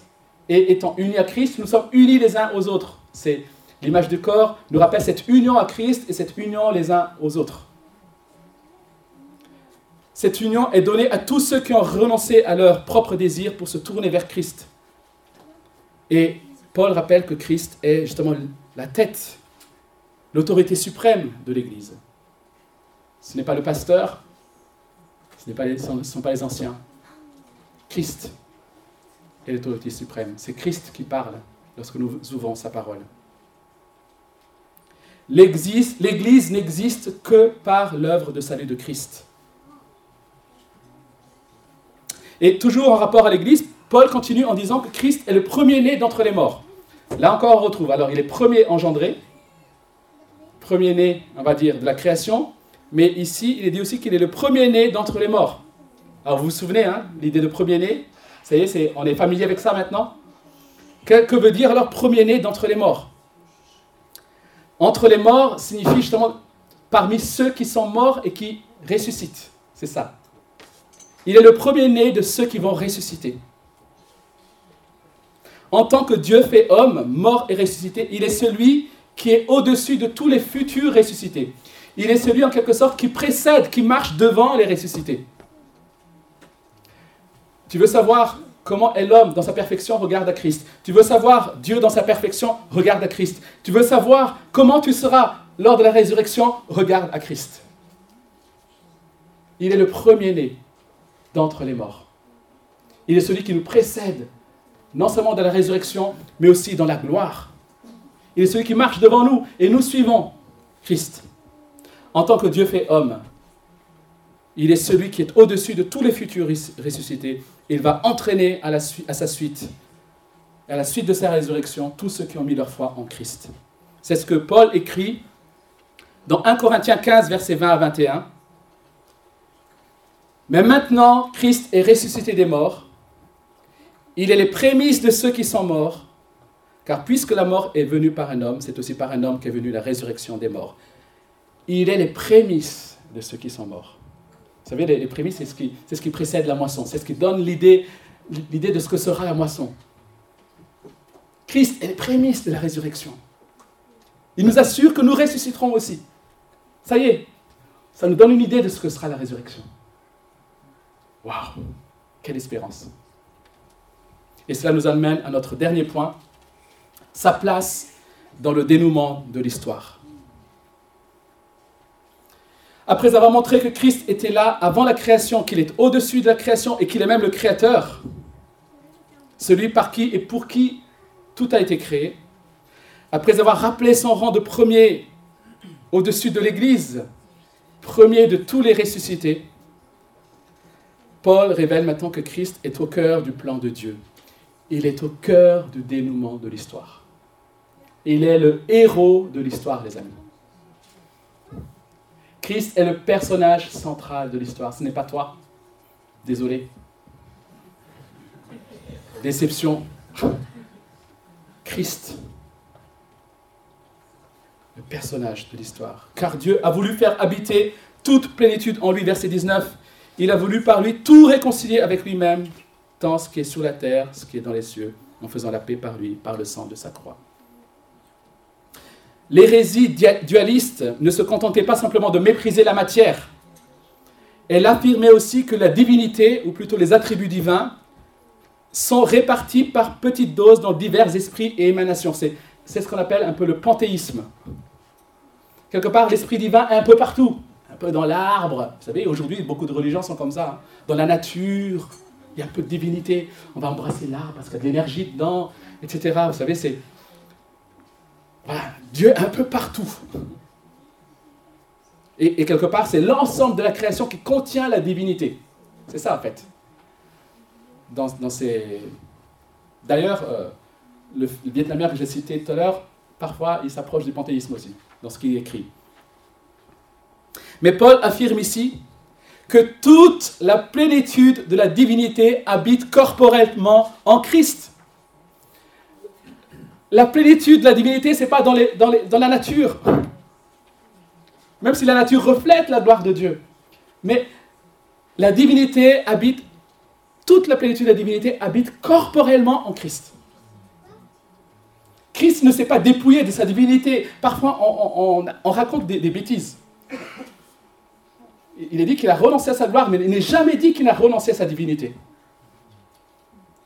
et 0.49 0.71
étant 0.71 0.95
unis 0.97 1.17
à 1.17 1.23
Christ, 1.23 1.59
nous 1.59 1.67
sommes 1.67 1.87
unis 1.93 2.19
les 2.19 2.35
uns 2.35 2.51
aux 2.53 2.67
autres. 2.67 2.97
C'est 3.13 3.45
l'image 3.81 4.07
du 4.07 4.19
corps 4.19 4.59
nous 4.69 4.79
rappelle 4.79 5.01
cette 5.01 5.27
union 5.27 5.57
à 5.57 5.65
Christ 5.65 6.09
et 6.09 6.13
cette 6.13 6.37
union 6.37 6.71
les 6.71 6.91
uns 6.91 7.11
aux 7.19 7.37
autres. 7.37 7.67
Cette 10.13 10.39
union 10.41 10.71
est 10.71 10.81
donnée 10.81 11.09
à 11.09 11.17
tous 11.17 11.39
ceux 11.39 11.61
qui 11.61 11.73
ont 11.73 11.81
renoncé 11.81 12.43
à 12.43 12.53
leur 12.55 12.85
propre 12.85 13.15
désir 13.15 13.57
pour 13.57 13.67
se 13.67 13.77
tourner 13.77 14.09
vers 14.09 14.27
Christ. 14.27 14.67
Et 16.09 16.41
Paul 16.73 16.91
rappelle 16.91 17.25
que 17.25 17.33
Christ 17.33 17.79
est 17.81 18.01
justement 18.01 18.35
la 18.75 18.87
tête, 18.87 19.37
l'autorité 20.33 20.75
suprême 20.75 21.31
de 21.45 21.53
l'Église. 21.53 21.97
Ce 23.19 23.35
n'est 23.35 23.43
pas 23.43 23.55
le 23.55 23.63
pasteur, 23.63 24.21
ce 25.37 25.49
ne 25.49 26.03
sont 26.03 26.21
pas 26.21 26.31
les 26.31 26.43
anciens, 26.43 26.77
Christ 27.89 28.31
est 29.47 29.51
l'autorité 29.51 29.89
suprême. 29.89 30.33
C'est 30.37 30.53
Christ 30.53 30.91
qui 30.93 31.03
parle 31.03 31.33
lorsque 31.75 31.95
nous 31.95 32.19
ouvrons 32.33 32.55
sa 32.55 32.69
parole. 32.69 33.01
L'Église 35.31 36.51
n'existe 36.51 37.23
que 37.23 37.47
par 37.63 37.95
l'œuvre 37.95 38.33
de 38.33 38.41
salut 38.41 38.65
de 38.65 38.75
Christ. 38.75 39.25
Et 42.41 42.59
toujours 42.59 42.91
en 42.91 42.95
rapport 42.95 43.25
à 43.25 43.29
l'Église, 43.29 43.65
Paul 43.89 44.09
continue 44.09 44.43
en 44.43 44.53
disant 44.53 44.81
que 44.81 44.89
Christ 44.89 45.27
est 45.27 45.33
le 45.33 45.43
premier-né 45.43 45.95
d'entre 45.95 46.23
les 46.23 46.31
morts. 46.31 46.63
Là 47.17 47.33
encore, 47.33 47.55
on 47.55 47.59
retrouve. 47.59 47.91
Alors, 47.91 48.11
il 48.11 48.19
est 48.19 48.23
premier 48.23 48.65
engendré. 48.67 49.17
premier-né, 50.59 51.23
on 51.37 51.43
va 51.43 51.53
dire, 51.53 51.79
de 51.79 51.85
la 51.85 51.93
création, 51.93 52.53
mais 52.91 53.07
ici, 53.07 53.57
il 53.59 53.67
est 53.67 53.71
dit 53.71 53.81
aussi 53.81 53.99
qu'il 53.99 54.13
est 54.13 54.19
le 54.19 54.29
premier-né 54.29 54.91
d'entre 54.91 55.19
les 55.19 55.27
morts. 55.27 55.63
Alors 56.25 56.37
vous 56.39 56.45
vous 56.45 56.51
souvenez, 56.51 56.85
hein, 56.85 57.05
l'idée 57.21 57.41
de 57.41 57.47
premier-né? 57.47 58.05
Ça 58.43 58.55
y 58.55 58.61
est, 58.61 58.93
on 58.95 59.05
est 59.05 59.15
familier 59.15 59.43
avec 59.43 59.59
ça 59.59 59.73
maintenant? 59.73 60.15
Que, 61.05 61.25
que 61.25 61.35
veut 61.35 61.51
dire 61.51 61.71
alors 61.71 61.89
premier-né 61.89 62.39
d'entre 62.39 62.67
les 62.67 62.75
morts? 62.75 63.10
Entre 64.81 65.07
les 65.07 65.17
morts 65.17 65.59
signifie 65.59 65.97
justement 65.97 66.37
parmi 66.89 67.19
ceux 67.19 67.51
qui 67.51 67.65
sont 67.65 67.85
morts 67.87 68.19
et 68.23 68.31
qui 68.31 68.63
ressuscitent. 68.89 69.51
C'est 69.75 69.85
ça. 69.85 70.15
Il 71.27 71.37
est 71.37 71.41
le 71.41 71.53
premier-né 71.53 72.11
de 72.11 72.23
ceux 72.23 72.47
qui 72.47 72.57
vont 72.57 72.73
ressusciter. 72.73 73.37
En 75.71 75.85
tant 75.85 76.03
que 76.03 76.15
Dieu 76.15 76.41
fait 76.41 76.65
homme, 76.71 77.05
mort 77.07 77.45
et 77.47 77.53
ressuscité, 77.53 78.09
il 78.11 78.23
est 78.23 78.29
celui 78.29 78.89
qui 79.15 79.29
est 79.29 79.45
au-dessus 79.47 79.97
de 79.97 80.07
tous 80.07 80.27
les 80.27 80.39
futurs 80.39 80.95
ressuscités. 80.95 81.53
Il 81.95 82.09
est 82.09 82.17
celui 82.17 82.43
en 82.43 82.49
quelque 82.49 82.73
sorte 82.73 82.99
qui 82.99 83.07
précède, 83.07 83.69
qui 83.69 83.83
marche 83.83 84.17
devant 84.17 84.57
les 84.57 84.65
ressuscités. 84.65 85.23
Tu 87.69 87.77
veux 87.77 87.85
savoir 87.85 88.39
comment 88.63 88.93
est 88.93 89.05
l'homme 89.05 89.33
dans 89.33 89.41
sa 89.41 89.53
perfection, 89.53 89.97
regarde 89.97 90.27
à 90.29 90.33
Christ. 90.33 90.67
Tu 90.83 90.91
veux 90.91 91.03
savoir 91.03 91.55
Dieu 91.57 91.79
dans 91.79 91.89
sa 91.89 92.03
perfection, 92.03 92.55
regarde 92.69 93.03
à 93.03 93.07
Christ. 93.07 93.41
Tu 93.63 93.71
veux 93.71 93.83
savoir 93.83 94.39
comment 94.51 94.81
tu 94.81 94.93
seras 94.93 95.35
lors 95.57 95.77
de 95.77 95.83
la 95.83 95.91
résurrection, 95.91 96.53
regarde 96.69 97.09
à 97.11 97.19
Christ. 97.19 97.61
Il 99.59 99.71
est 99.71 99.77
le 99.77 99.87
premier-né 99.87 100.57
d'entre 101.33 101.63
les 101.63 101.73
morts. 101.73 102.07
Il 103.07 103.17
est 103.17 103.21
celui 103.21 103.43
qui 103.43 103.53
nous 103.53 103.61
précède, 103.61 104.27
non 104.93 105.07
seulement 105.07 105.33
dans 105.33 105.43
la 105.43 105.51
résurrection, 105.51 106.13
mais 106.39 106.49
aussi 106.49 106.75
dans 106.75 106.85
la 106.85 106.95
gloire. 106.95 107.51
Il 108.35 108.43
est 108.43 108.47
celui 108.47 108.63
qui 108.63 108.73
marche 108.73 108.99
devant 108.99 109.23
nous 109.23 109.45
et 109.59 109.69
nous 109.69 109.81
suivons 109.81 110.31
Christ. 110.83 111.23
En 112.13 112.23
tant 112.23 112.37
que 112.37 112.47
Dieu 112.47 112.65
fait 112.65 112.87
homme, 112.89 113.19
il 114.57 114.71
est 114.71 114.75
celui 114.75 115.11
qui 115.11 115.21
est 115.21 115.37
au-dessus 115.37 115.75
de 115.75 115.83
tous 115.83 116.01
les 116.01 116.11
futurs 116.11 116.47
ressuscités. 116.47 117.41
Il 117.71 117.79
va 117.79 118.01
entraîner 118.03 118.59
à, 118.63 118.77
sa 118.79 119.27
suite, 119.27 119.69
à 120.67 120.75
la 120.75 120.83
suite 120.83 121.05
de 121.05 121.13
sa 121.13 121.31
résurrection, 121.31 121.89
tous 121.89 122.09
ceux 122.09 122.25
qui 122.25 122.37
ont 122.37 122.43
mis 122.43 122.53
leur 122.53 122.69
foi 122.69 122.93
en 122.97 123.05
Christ. 123.05 123.47
C'est 124.01 124.17
ce 124.17 124.25
que 124.25 124.35
Paul 124.35 124.71
écrit 124.73 125.23
dans 126.27 126.43
1 126.43 126.57
Corinthiens 126.57 126.97
15, 126.97 127.29
versets 127.29 127.55
20 127.55 127.69
à 127.69 127.77
21. 127.77 128.25
Mais 130.49 130.63
maintenant, 130.63 131.31
Christ 131.31 131.73
est 131.73 131.83
ressuscité 131.83 132.33
des 132.33 132.43
morts. 132.43 132.89
Il 134.17 134.31
est 134.31 134.35
les 134.35 134.47
prémices 134.47 135.01
de 135.01 135.09
ceux 135.09 135.31
qui 135.31 135.45
sont 135.45 135.63
morts. 135.63 136.07
Car 136.83 137.05
puisque 137.05 137.31
la 137.31 137.45
mort 137.45 137.71
est 137.73 137.85
venue 137.85 138.11
par 138.11 138.31
un 138.31 138.41
homme, 138.41 138.59
c'est 138.59 138.77
aussi 138.79 138.95
par 138.95 139.11
un 139.11 139.23
homme 139.23 139.39
qu'est 139.39 139.49
venue 139.49 139.71
la 139.71 139.79
résurrection 139.79 140.35
des 140.35 140.49
morts. 140.49 140.75
Il 141.69 141.89
est 141.89 141.97
les 141.97 142.07
prémices 142.07 142.99
de 143.15 143.21
ceux 143.21 143.37
qui 143.37 143.49
sont 143.49 143.65
morts. 143.65 144.00
Vous 144.63 144.69
savez, 144.69 144.85
les, 144.85 145.07
prémices, 145.07 145.37
c'est 145.37 145.45
ce, 145.45 145.55
qui, 145.55 145.73
ce 145.91 146.01
qui 146.01 146.09
précède 146.09 146.45
la 146.45 146.55
moisson. 146.55 146.85
C'est 146.85 146.97
ce 146.97 147.05
qui 147.05 147.13
donne 147.13 147.43
l'idée, 147.43 147.85
l'idée 148.51 148.71
de 148.71 148.79
ce 148.79 148.87
que 148.87 148.97
sera 148.97 149.25
la 149.25 149.33
moisson. 149.33 149.73
Christ 151.47 151.83
est 151.83 151.87
les 151.87 151.95
prémices 151.95 152.45
de 152.45 152.51
la 152.51 152.59
résurrection. 152.59 153.13
Il 154.37 154.45
nous 154.45 154.57
assure 154.57 154.93
que 154.93 155.01
nous 155.01 155.13
ressusciterons 155.13 155.73
aussi. 155.73 156.01
Ça 156.83 156.97
y 156.97 157.05
est, 157.05 157.27
ça 157.93 158.07
nous 158.07 158.15
donne 158.15 158.31
une 158.31 158.41
idée 158.41 158.61
de 158.61 158.69
ce 158.69 158.79
que 158.79 158.89
sera 158.89 159.07
la 159.07 159.17
résurrection. 159.17 159.63
Waouh, 161.23 161.63
quelle 162.23 162.37
espérance. 162.37 162.87
Et 164.47 164.53
cela 164.53 164.73
nous 164.73 164.87
amène 164.87 165.21
à 165.23 165.29
notre 165.29 165.55
dernier 165.55 165.83
point, 165.83 166.15
sa 167.13 167.33
place 167.33 167.89
dans 168.39 168.53
le 168.53 168.63
dénouement 168.63 169.25
de 169.31 169.39
l'histoire. 169.39 170.00
Après 172.91 173.15
avoir 173.15 173.31
montré 173.31 173.61
que 173.61 173.69
Christ 173.69 174.03
était 174.09 174.33
là 174.33 174.49
avant 174.49 174.83
la 174.83 174.93
création, 174.93 175.43
qu'il 175.43 175.59
est 175.59 175.73
au-dessus 175.77 176.19
de 176.19 176.25
la 176.25 176.35
création 176.35 176.77
et 176.77 176.87
qu'il 176.87 177.01
est 177.01 177.05
même 177.05 177.21
le 177.21 177.29
créateur, 177.29 178.03
celui 179.37 179.69
par 179.69 179.91
qui 179.91 180.09
et 180.11 180.19
pour 180.19 180.45
qui 180.45 180.81
tout 181.33 181.47
a 181.53 181.61
été 181.61 181.77
créé, 181.77 182.17
après 183.09 183.39
avoir 183.39 183.59
rappelé 183.59 183.93
son 183.93 184.13
rang 184.13 184.31
de 184.31 184.41
premier 184.41 185.07
au-dessus 185.93 186.31
de 186.31 186.41
l'Église, 186.41 187.05
premier 187.79 188.27
de 188.27 188.35
tous 188.35 188.61
les 188.61 188.73
ressuscités, 188.73 189.45
Paul 191.21 191.53
révèle 191.53 191.85
maintenant 191.85 192.09
que 192.09 192.19
Christ 192.19 192.59
est 192.61 192.81
au 192.81 192.87
cœur 192.87 193.21
du 193.21 193.31
plan 193.31 193.57
de 193.57 193.69
Dieu. 193.69 193.95
Il 194.69 194.85
est 194.85 195.01
au 195.01 195.07
cœur 195.21 195.69
du 195.69 195.81
dénouement 195.81 196.35
de 196.35 196.49
l'histoire. 196.49 197.05
Il 198.03 198.25
est 198.25 198.37
le 198.37 198.63
héros 198.67 199.29
de 199.33 199.39
l'histoire, 199.39 199.81
les 199.81 199.95
amis. 199.97 200.11
Christ 202.41 202.77
est 202.77 202.85
le 202.85 202.97
personnage 202.97 203.69
central 203.69 204.31
de 204.31 204.37
l'histoire. 204.37 204.73
Ce 204.73 204.83
n'est 204.83 204.91
pas 204.91 205.03
toi. 205.03 205.37
Désolé. 206.25 206.67
Déception. 209.21 209.85
Christ 211.63 212.17
le 214.75 214.83
personnage 214.83 215.49
de 215.51 215.57
l'histoire. 215.57 216.09
Car 216.15 216.37
Dieu 216.37 216.65
a 216.65 216.71
voulu 216.71 216.93
faire 216.93 217.21
habiter 217.21 217.75
toute 218.03 218.35
plénitude 218.35 218.77
en 218.81 218.91
lui, 218.91 219.03
verset 219.03 219.27
19. 219.27 219.77
Il 220.17 220.31
a 220.31 220.35
voulu 220.35 220.63
par 220.63 220.81
lui 220.81 220.99
tout 220.99 221.25
réconcilier 221.25 221.79
avec 221.79 222.03
lui-même, 222.03 222.47
tant 222.99 223.17
ce 223.17 223.29
qui 223.29 223.41
est 223.41 223.45
sur 223.45 223.63
la 223.63 223.73
terre, 223.73 224.07
ce 224.11 224.25
qui 224.25 224.37
est 224.37 224.41
dans 224.41 224.53
les 224.53 224.61
cieux, 224.61 224.93
en 225.21 225.27
faisant 225.27 225.51
la 225.51 225.59
paix 225.59 225.75
par 225.75 225.97
lui, 225.97 226.15
par 226.15 226.37
le 226.37 226.45
sang 226.45 226.65
de 226.65 226.75
sa 226.75 226.89
croix. 226.89 227.17
L'hérésie 229.31 229.95
dualiste 230.23 230.83
ne 230.99 231.09
se 231.09 231.21
contentait 231.21 231.63
pas 231.63 231.75
simplement 231.75 232.09
de 232.09 232.19
mépriser 232.19 232.65
la 232.65 232.73
matière. 232.73 233.29
Elle 234.49 234.65
affirmait 234.65 235.11
aussi 235.11 235.45
que 235.45 235.55
la 235.55 235.69
divinité, 235.69 236.43
ou 236.45 236.51
plutôt 236.51 236.75
les 236.75 236.91
attributs 236.91 237.29
divins, 237.29 237.77
sont 238.73 239.03
répartis 239.03 239.63
par 239.63 239.99
petites 239.99 240.35
doses 240.35 240.59
dans 240.59 240.73
divers 240.73 241.15
esprits 241.15 241.55
et 241.57 241.69
émanations. 241.69 242.11
C'est 242.13 242.81
ce 242.81 242.87
qu'on 242.87 242.97
appelle 242.97 243.23
un 243.23 243.31
peu 243.31 243.45
le 243.45 243.57
panthéisme. 243.57 244.25
Quelque 245.69 245.87
part, 245.87 246.09
l'esprit 246.09 246.37
divin 246.37 246.67
est 246.67 246.75
un 246.75 246.83
peu 246.83 246.97
partout, 246.97 247.37
un 247.71 247.77
peu 247.77 247.89
dans 247.91 248.03
l'arbre. 248.03 248.73
Vous 248.79 248.85
savez, 248.85 249.05
aujourd'hui, 249.05 249.41
beaucoup 249.43 249.65
de 249.65 249.71
religions 249.71 250.01
sont 250.01 250.17
comme 250.17 250.31
ça. 250.31 250.49
Hein. 250.49 250.59
Dans 250.89 250.95
la 250.95 251.05
nature, 251.05 251.87
il 252.35 252.39
y 252.39 252.41
a 252.41 252.45
un 252.45 252.49
peu 252.49 252.61
de 252.61 252.67
divinité. 252.67 253.29
On 253.55 253.61
va 253.61 253.69
embrasser 253.69 254.07
l'arbre 254.07 254.33
parce 254.35 254.49
qu'il 254.49 254.57
y 254.57 254.59
a 254.59 254.63
de 254.63 254.67
l'énergie 254.67 255.05
dedans, 255.05 255.51
etc. 255.81 256.19
Vous 256.27 256.37
savez, 256.37 256.55
c'est. 256.55 256.77
Dieu 258.93 259.09
est 259.09 259.19
un 259.19 259.29
peu 259.29 259.45
partout. 259.45 259.87
Et, 262.19 262.45
quelque 262.45 262.67
part, 262.67 262.85
c'est 262.85 263.01
l'ensemble 263.01 263.55
de 263.55 263.63
la 263.63 263.71
création 263.71 264.05
qui 264.05 264.19
contient 264.19 264.69
la 264.69 264.79
divinité. 264.79 265.39
C'est 265.87 265.97
ça, 265.97 266.15
en 266.15 266.19
fait. 266.21 266.45
D'ailleurs, 269.83 270.23
euh, 270.23 270.49
le, 271.17 271.27
Vietnamien 271.45 271.89
que 271.89 271.95
j'ai 271.95 272.05
cité 272.05 272.43
tout 272.43 272.51
à 272.51 272.55
l'heure, 272.55 272.83
parfois 273.17 273.61
il 273.63 273.71
s'approche 273.71 274.05
du 274.05 274.11
panthéisme 274.11 274.53
aussi, 274.53 274.75
dans 275.01 275.09
ce 275.09 275.17
qu'il 275.17 275.35
écrit. 275.35 275.65
Mais 277.61 277.71
Paul 277.71 277.99
affirme 278.01 278.39
ici 278.39 278.79
que 279.47 279.57
toute 279.81 280.35
la 280.39 280.57
plénitude 280.57 281.47
de 281.47 281.55
la 281.55 281.67
divinité 281.67 282.43
habite 282.45 282.89
corporellement 282.89 283.91
en 284.05 284.21
Christ. 284.21 284.70
La 286.91 287.05
plénitude 287.05 287.61
de 287.61 287.65
la 287.65 287.73
divinité, 287.73 288.13
ce 288.13 288.21
n'est 288.21 288.29
pas 288.29 288.41
dans, 288.41 288.53
la 288.53 289.27
nature, 289.29 289.77
même 291.61 291.73
si 291.73 291.85
la 291.85 291.93
nature 291.93 292.23
reflète 292.23 292.67
la 292.67 292.81
gloire 292.81 293.01
de 293.01 293.13
Dieu. 293.13 293.41
Mais 294.03 294.27
la 295.17 295.31
divinité 295.31 296.05
habite, 296.05 296.43
toute 297.25 297.47
la 297.47 297.55
plénitude 297.55 297.85
de 297.85 297.91
la 297.91 297.97
divinité 297.97 298.39
habite 298.41 298.81
corporellement 298.81 299.69
en 299.69 299.73
Christ. 299.73 300.13
Christ 302.13 302.43
ne 302.43 302.51
s'est 302.51 302.65
pas 302.65 302.79
dépouillé 302.79 303.23
de 303.23 303.31
sa 303.31 303.45
divinité. 303.45 304.07
Parfois, 304.19 304.59
on, 304.61 305.51
raconte 305.51 305.87
des, 305.87 306.09
bêtises. 306.09 306.57
Il 308.57 308.81
est 308.81 308.85
dit 308.85 308.97
qu'il 308.97 309.09
a 309.09 309.15
renoncé 309.15 309.49
à 309.49 309.53
sa 309.53 309.67
gloire, 309.67 309.89
mais 309.89 309.97
il 309.97 310.09
n'est 310.09 310.19
jamais 310.19 310.57
dit 310.57 310.73
qu'il 310.73 310.89
a 310.89 310.93
renoncé 310.93 311.31
à 311.31 311.35
sa 311.35 311.45
divinité. 311.45 311.95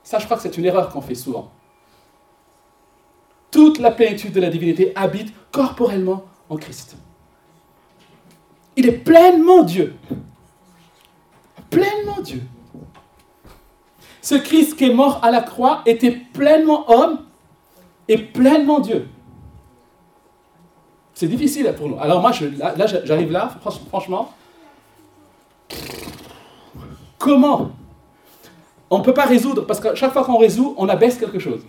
Ça, 0.03 0.19
je 0.19 0.25
crois 0.25 0.37
que 0.37 0.43
c'est 0.43 0.55
une 0.57 0.65
erreur 0.65 0.89
qu'on 0.89 1.01
fait 1.01 1.15
souvent. 1.15 1.49
Toute 3.55 3.79
la 3.79 3.89
plénitude 3.89 4.33
de 4.33 4.41
la 4.41 4.49
divinité 4.49 4.91
habite 4.97 5.33
corporellement 5.49 6.25
en 6.49 6.57
Christ. 6.57 6.97
Il 8.75 8.85
est 8.85 8.91
pleinement 8.91 9.63
Dieu. 9.63 9.95
Pleinement 11.69 12.19
Dieu. 12.21 12.41
Ce 14.21 14.35
Christ 14.35 14.75
qui 14.75 14.83
est 14.83 14.93
mort 14.93 15.21
à 15.23 15.31
la 15.31 15.39
croix 15.39 15.83
était 15.85 16.11
pleinement 16.11 16.91
homme 16.91 17.19
est 18.09 18.17
pleinement 18.17 18.81
Dieu. 18.81 19.07
C'est 21.13 21.27
difficile 21.27 21.73
pour 21.77 21.87
nous. 21.87 21.97
Alors 21.97 22.19
moi, 22.19 22.33
je, 22.33 22.47
là, 22.57 22.75
j'arrive 23.05 23.31
là, 23.31 23.55
franchement, 23.89 24.33
comment? 27.17 27.71
On 28.89 28.99
ne 28.99 29.03
peut 29.05 29.13
pas 29.13 29.23
résoudre, 29.23 29.65
parce 29.65 29.79
que 29.79 29.95
chaque 29.95 30.11
fois 30.11 30.25
qu'on 30.25 30.39
résout, 30.39 30.75
on 30.77 30.89
abaisse 30.89 31.17
quelque 31.17 31.39
chose. 31.39 31.61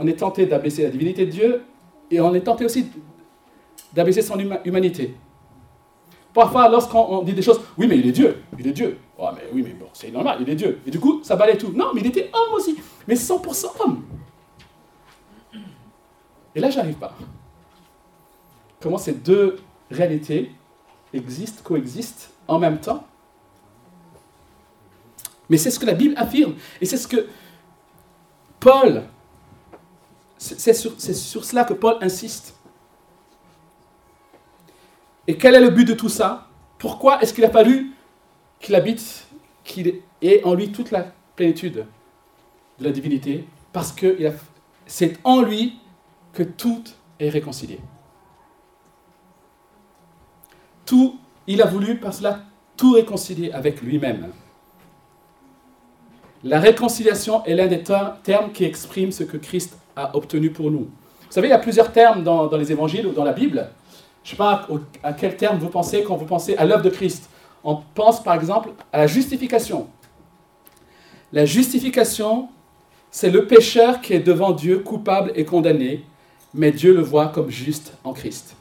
On 0.00 0.06
est, 0.06 0.14
tenté 0.14 0.46
d'abaisser 0.46 0.82
la 0.82 0.90
divinité 0.90 1.26
de 1.26 1.30
Dieu, 1.30 1.62
et 2.10 2.20
on 2.20 2.34
est 2.34 2.40
tenté 2.40 2.64
aussi 2.64 2.90
d'abaisser 3.92 4.22
son 4.22 4.38
humanité. 4.64 5.14
Parfois, 6.32 6.68
lorsqu'on 6.68 7.22
dit 7.22 7.32
des 7.32 7.42
choses, 7.42 7.60
oui, 7.76 7.86
mais 7.88 7.98
il 7.98 8.06
est 8.06 8.12
Dieu, 8.12 8.42
il 8.58 8.66
est 8.66 8.72
Dieu. 8.72 8.98
Oh, 9.18 9.28
mais 9.34 9.42
oui, 9.52 9.62
mais 9.64 9.72
bon, 9.72 9.86
c'est 9.92 10.10
normal, 10.10 10.38
il 10.40 10.48
est 10.48 10.54
Dieu. 10.54 10.80
Et 10.86 10.90
du 10.90 11.00
coup, 11.00 11.20
ça 11.22 11.36
balaye 11.36 11.58
tout. 11.58 11.72
Non, 11.74 11.92
mais 11.94 12.00
il 12.00 12.06
était 12.06 12.30
homme 12.32 12.54
aussi, 12.54 12.76
mais 13.06 13.14
100% 13.14 13.66
homme. 13.80 14.04
Et 16.54 16.60
là, 16.60 16.70
j'arrive 16.70 16.94
pas. 16.94 17.14
Comment 18.80 18.98
ces 18.98 19.14
deux 19.14 19.56
réalités 19.90 20.52
existent, 21.12 21.62
coexistent 21.64 22.30
en 22.46 22.58
même 22.58 22.78
temps? 22.78 23.04
Mais 25.48 25.56
c'est 25.56 25.70
ce 25.70 25.78
que 25.78 25.86
la 25.86 25.94
Bible 25.94 26.14
affirme. 26.16 26.54
Et 26.80 26.86
c'est 26.86 26.96
ce 26.96 27.08
que 27.08 27.26
Paul, 28.60 29.04
c'est 30.38 30.72
sur, 30.72 31.44
cela 31.44 31.64
que 31.64 31.74
Paul 31.74 31.96
insiste. 32.00 32.54
Et 35.26 35.36
quel 35.36 35.54
est 35.54 35.60
le 35.60 35.70
but 35.70 35.84
de 35.84 35.94
tout 35.94 36.08
ça? 36.08 36.46
Pourquoi 36.78 37.20
est-ce 37.20 37.34
qu'il 37.34 37.44
a 37.44 37.50
fallu 37.50 37.92
qu'il 38.60 38.74
habite, 38.74 39.26
qu'il 39.64 40.00
ait 40.22 40.42
en 40.44 40.54
lui 40.54 40.70
toute 40.70 40.90
la 40.90 41.12
plénitude 41.36 41.86
de 42.78 42.84
la 42.84 42.92
divinité? 42.92 43.46
Parce 43.72 43.92
que 43.92 44.16
c'est 44.86 45.18
en 45.24 45.42
lui 45.42 45.78
que 46.32 46.44
tout 46.44 46.84
est 47.18 47.28
réconcilié. 47.28 47.80
Tout, 50.86 51.18
il 51.46 51.60
a 51.60 51.66
voulu 51.66 51.98
par 51.98 52.14
cela 52.14 52.44
tout 52.76 52.92
réconcilier 52.92 53.50
avec 53.50 53.82
lui-même. 53.82 54.32
La 56.44 56.60
réconciliation 56.60 57.44
est 57.44 57.54
l'un 57.54 57.66
des 57.66 57.82
termes 57.82 58.52
qui 58.52 58.64
exprime 58.64 59.10
ce 59.10 59.24
que 59.24 59.36
Christ 59.36 59.77
a 59.98 60.16
obtenu 60.16 60.50
pour 60.50 60.70
nous. 60.70 60.88
Vous 60.88 61.32
savez, 61.34 61.48
il 61.48 61.50
y 61.50 61.54
a 61.54 61.58
plusieurs 61.58 61.92
termes 61.92 62.22
dans, 62.22 62.50
les 62.56 62.72
évangiles 62.72 63.06
ou 63.06 63.12
dans 63.12 63.24
la 63.24 63.32
Bible 63.32 63.68
je 64.28 64.34
ne 64.34 64.36
sais 64.36 64.36
pas 64.36 64.66
à 65.02 65.14
quel 65.14 65.38
terme 65.38 65.56
vous 65.56 65.70
pensez 65.70 66.02
quand 66.02 66.16
vous 66.16 66.26
pensez 66.26 66.54
à 66.56 66.66
l'œuvre 66.66 66.82
de 66.82 66.90
Christ. 66.90 67.30
On 67.64 67.78
pense 67.94 68.22
par 68.22 68.34
exemple 68.34 68.70
à 68.92 68.98
la 68.98 69.06
justification. 69.06 69.88
La 71.32 71.46
justification, 71.46 72.50
c'est 73.10 73.30
le 73.30 73.46
pécheur 73.46 74.02
qui 74.02 74.12
est 74.12 74.20
devant 74.20 74.50
Dieu 74.52 74.80
coupable 74.80 75.32
et 75.34 75.46
condamné, 75.46 76.04
mais 76.52 76.72
Dieu 76.72 76.94
le 76.94 77.00
voit 77.00 77.28
comme 77.28 77.48
juste 77.48 77.94
en 78.04 78.12
Christ. 78.12 78.54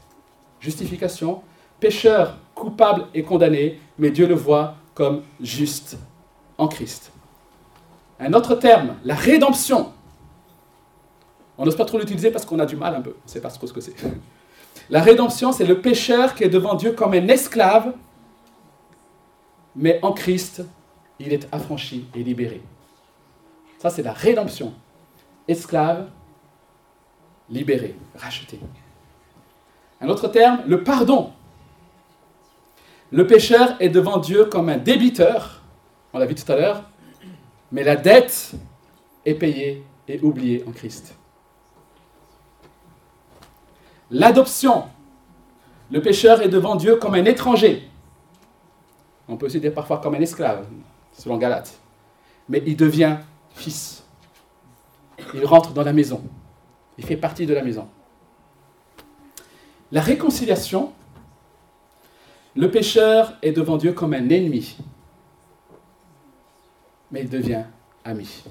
Justification, 0.62 1.42
pécheur 1.82 2.38
coupable 2.56 3.08
et 3.14 3.24
condamné, 3.24 3.82
mais 4.00 4.10
Dieu 4.10 4.26
le 4.26 4.36
voit 4.36 4.76
comme 4.94 5.24
juste 5.42 5.98
en 6.58 6.70
Christ. 6.70 7.12
Un 8.22 8.32
autre 8.32 8.56
terme, 8.56 8.96
la 9.04 9.16
rédemption. 9.16 9.92
On 11.58 11.66
n'ose 11.66 11.76
pas 11.76 11.86
trop 11.86 11.98
l'utiliser 11.98 12.32
parce 12.32 12.46
qu'on 12.46 12.60
a 12.60 12.66
du 12.66 12.76
mal 12.76 12.96
un 12.96 13.02
peu, 13.02 13.12
on 13.12 13.26
ne 13.26 13.30
sait 13.30 13.42
pas 13.42 13.50
trop 13.50 13.68
ce 13.68 13.74
que 13.74 13.82
c'est. 13.82 13.96
La 14.90 15.02
rédemption, 15.02 15.52
c'est 15.52 15.66
le 15.66 15.82
pécheur 15.82 16.36
qui 16.36 16.44
est 16.44 16.50
devant 16.50 16.76
Dieu 16.76 16.92
comme 16.92 17.14
un 17.14 17.28
esclave, 17.28 17.94
mais 19.76 20.00
en 20.02 20.12
Christ, 20.14 20.64
il 21.20 21.34
est 21.34 21.48
affranchi 21.52 22.06
et 22.16 22.24
libéré. 22.24 22.62
Ça, 23.80 23.90
c'est 23.90 24.04
la 24.04 24.14
rédemption. 24.14 24.74
Esclave, 25.48 26.08
libéré, 27.50 27.96
racheté. 28.16 28.60
Un 30.00 30.10
autre 30.10 30.28
terme, 30.28 30.62
le 30.68 30.84
pardon. 30.84 31.32
Le 33.12 33.26
pécheur 33.26 33.76
est 33.80 33.90
devant 33.90 34.18
Dieu 34.18 34.46
comme 34.46 34.70
un 34.70 34.78
débiteur, 34.78 35.62
on 36.14 36.20
l'a 36.20 36.26
vu 36.26 36.36
tout 36.36 36.52
à 36.52 36.56
l'heure, 36.56 36.84
mais 37.72 37.84
la 37.84 37.96
dette 37.96 38.52
est 39.26 39.34
payée 39.34 39.84
et 40.08 40.20
oubliée 40.22 40.64
en 40.68 40.72
Christ. 40.72 41.17
L'adoption. 44.12 44.86
Le 45.92 46.02
pécheur 46.02 46.42
est 46.42 46.50
devant 46.50 46.76
Dieu 46.76 46.96
comme 46.98 47.14
un 47.16 47.26
étranger. 47.26 47.90
On 49.28 49.38
peut 49.38 49.46
aussi 49.46 49.60
dire 49.60 49.74
parfois 49.74 50.00
comme 50.00 50.16
un 50.16 50.22
esclave, 50.22 50.66
selon 51.12 51.38
Galate. 51.38 51.78
Mais 52.50 52.64
il 52.66 52.78
devient 52.78 53.18
fils. 53.54 54.04
Il 55.34 55.46
rentre 55.46 55.72
dans 55.72 55.84
la 55.84 55.94
maison. 55.94 56.22
Il 56.98 57.06
fait 57.06 57.18
partie 57.18 57.46
de 57.46 57.54
la 57.54 57.64
maison. 57.64 57.88
La 59.92 60.02
réconciliation. 60.02 60.94
Le 62.56 62.72
pécheur 62.72 63.34
est 63.42 63.52
devant 63.52 63.78
Dieu 63.78 63.94
comme 63.94 64.14
un 64.14 64.30
ennemi. 64.30 64.78
Mais 67.12 67.22
il 67.22 67.30
devient 67.30 67.64
ami 68.04 68.44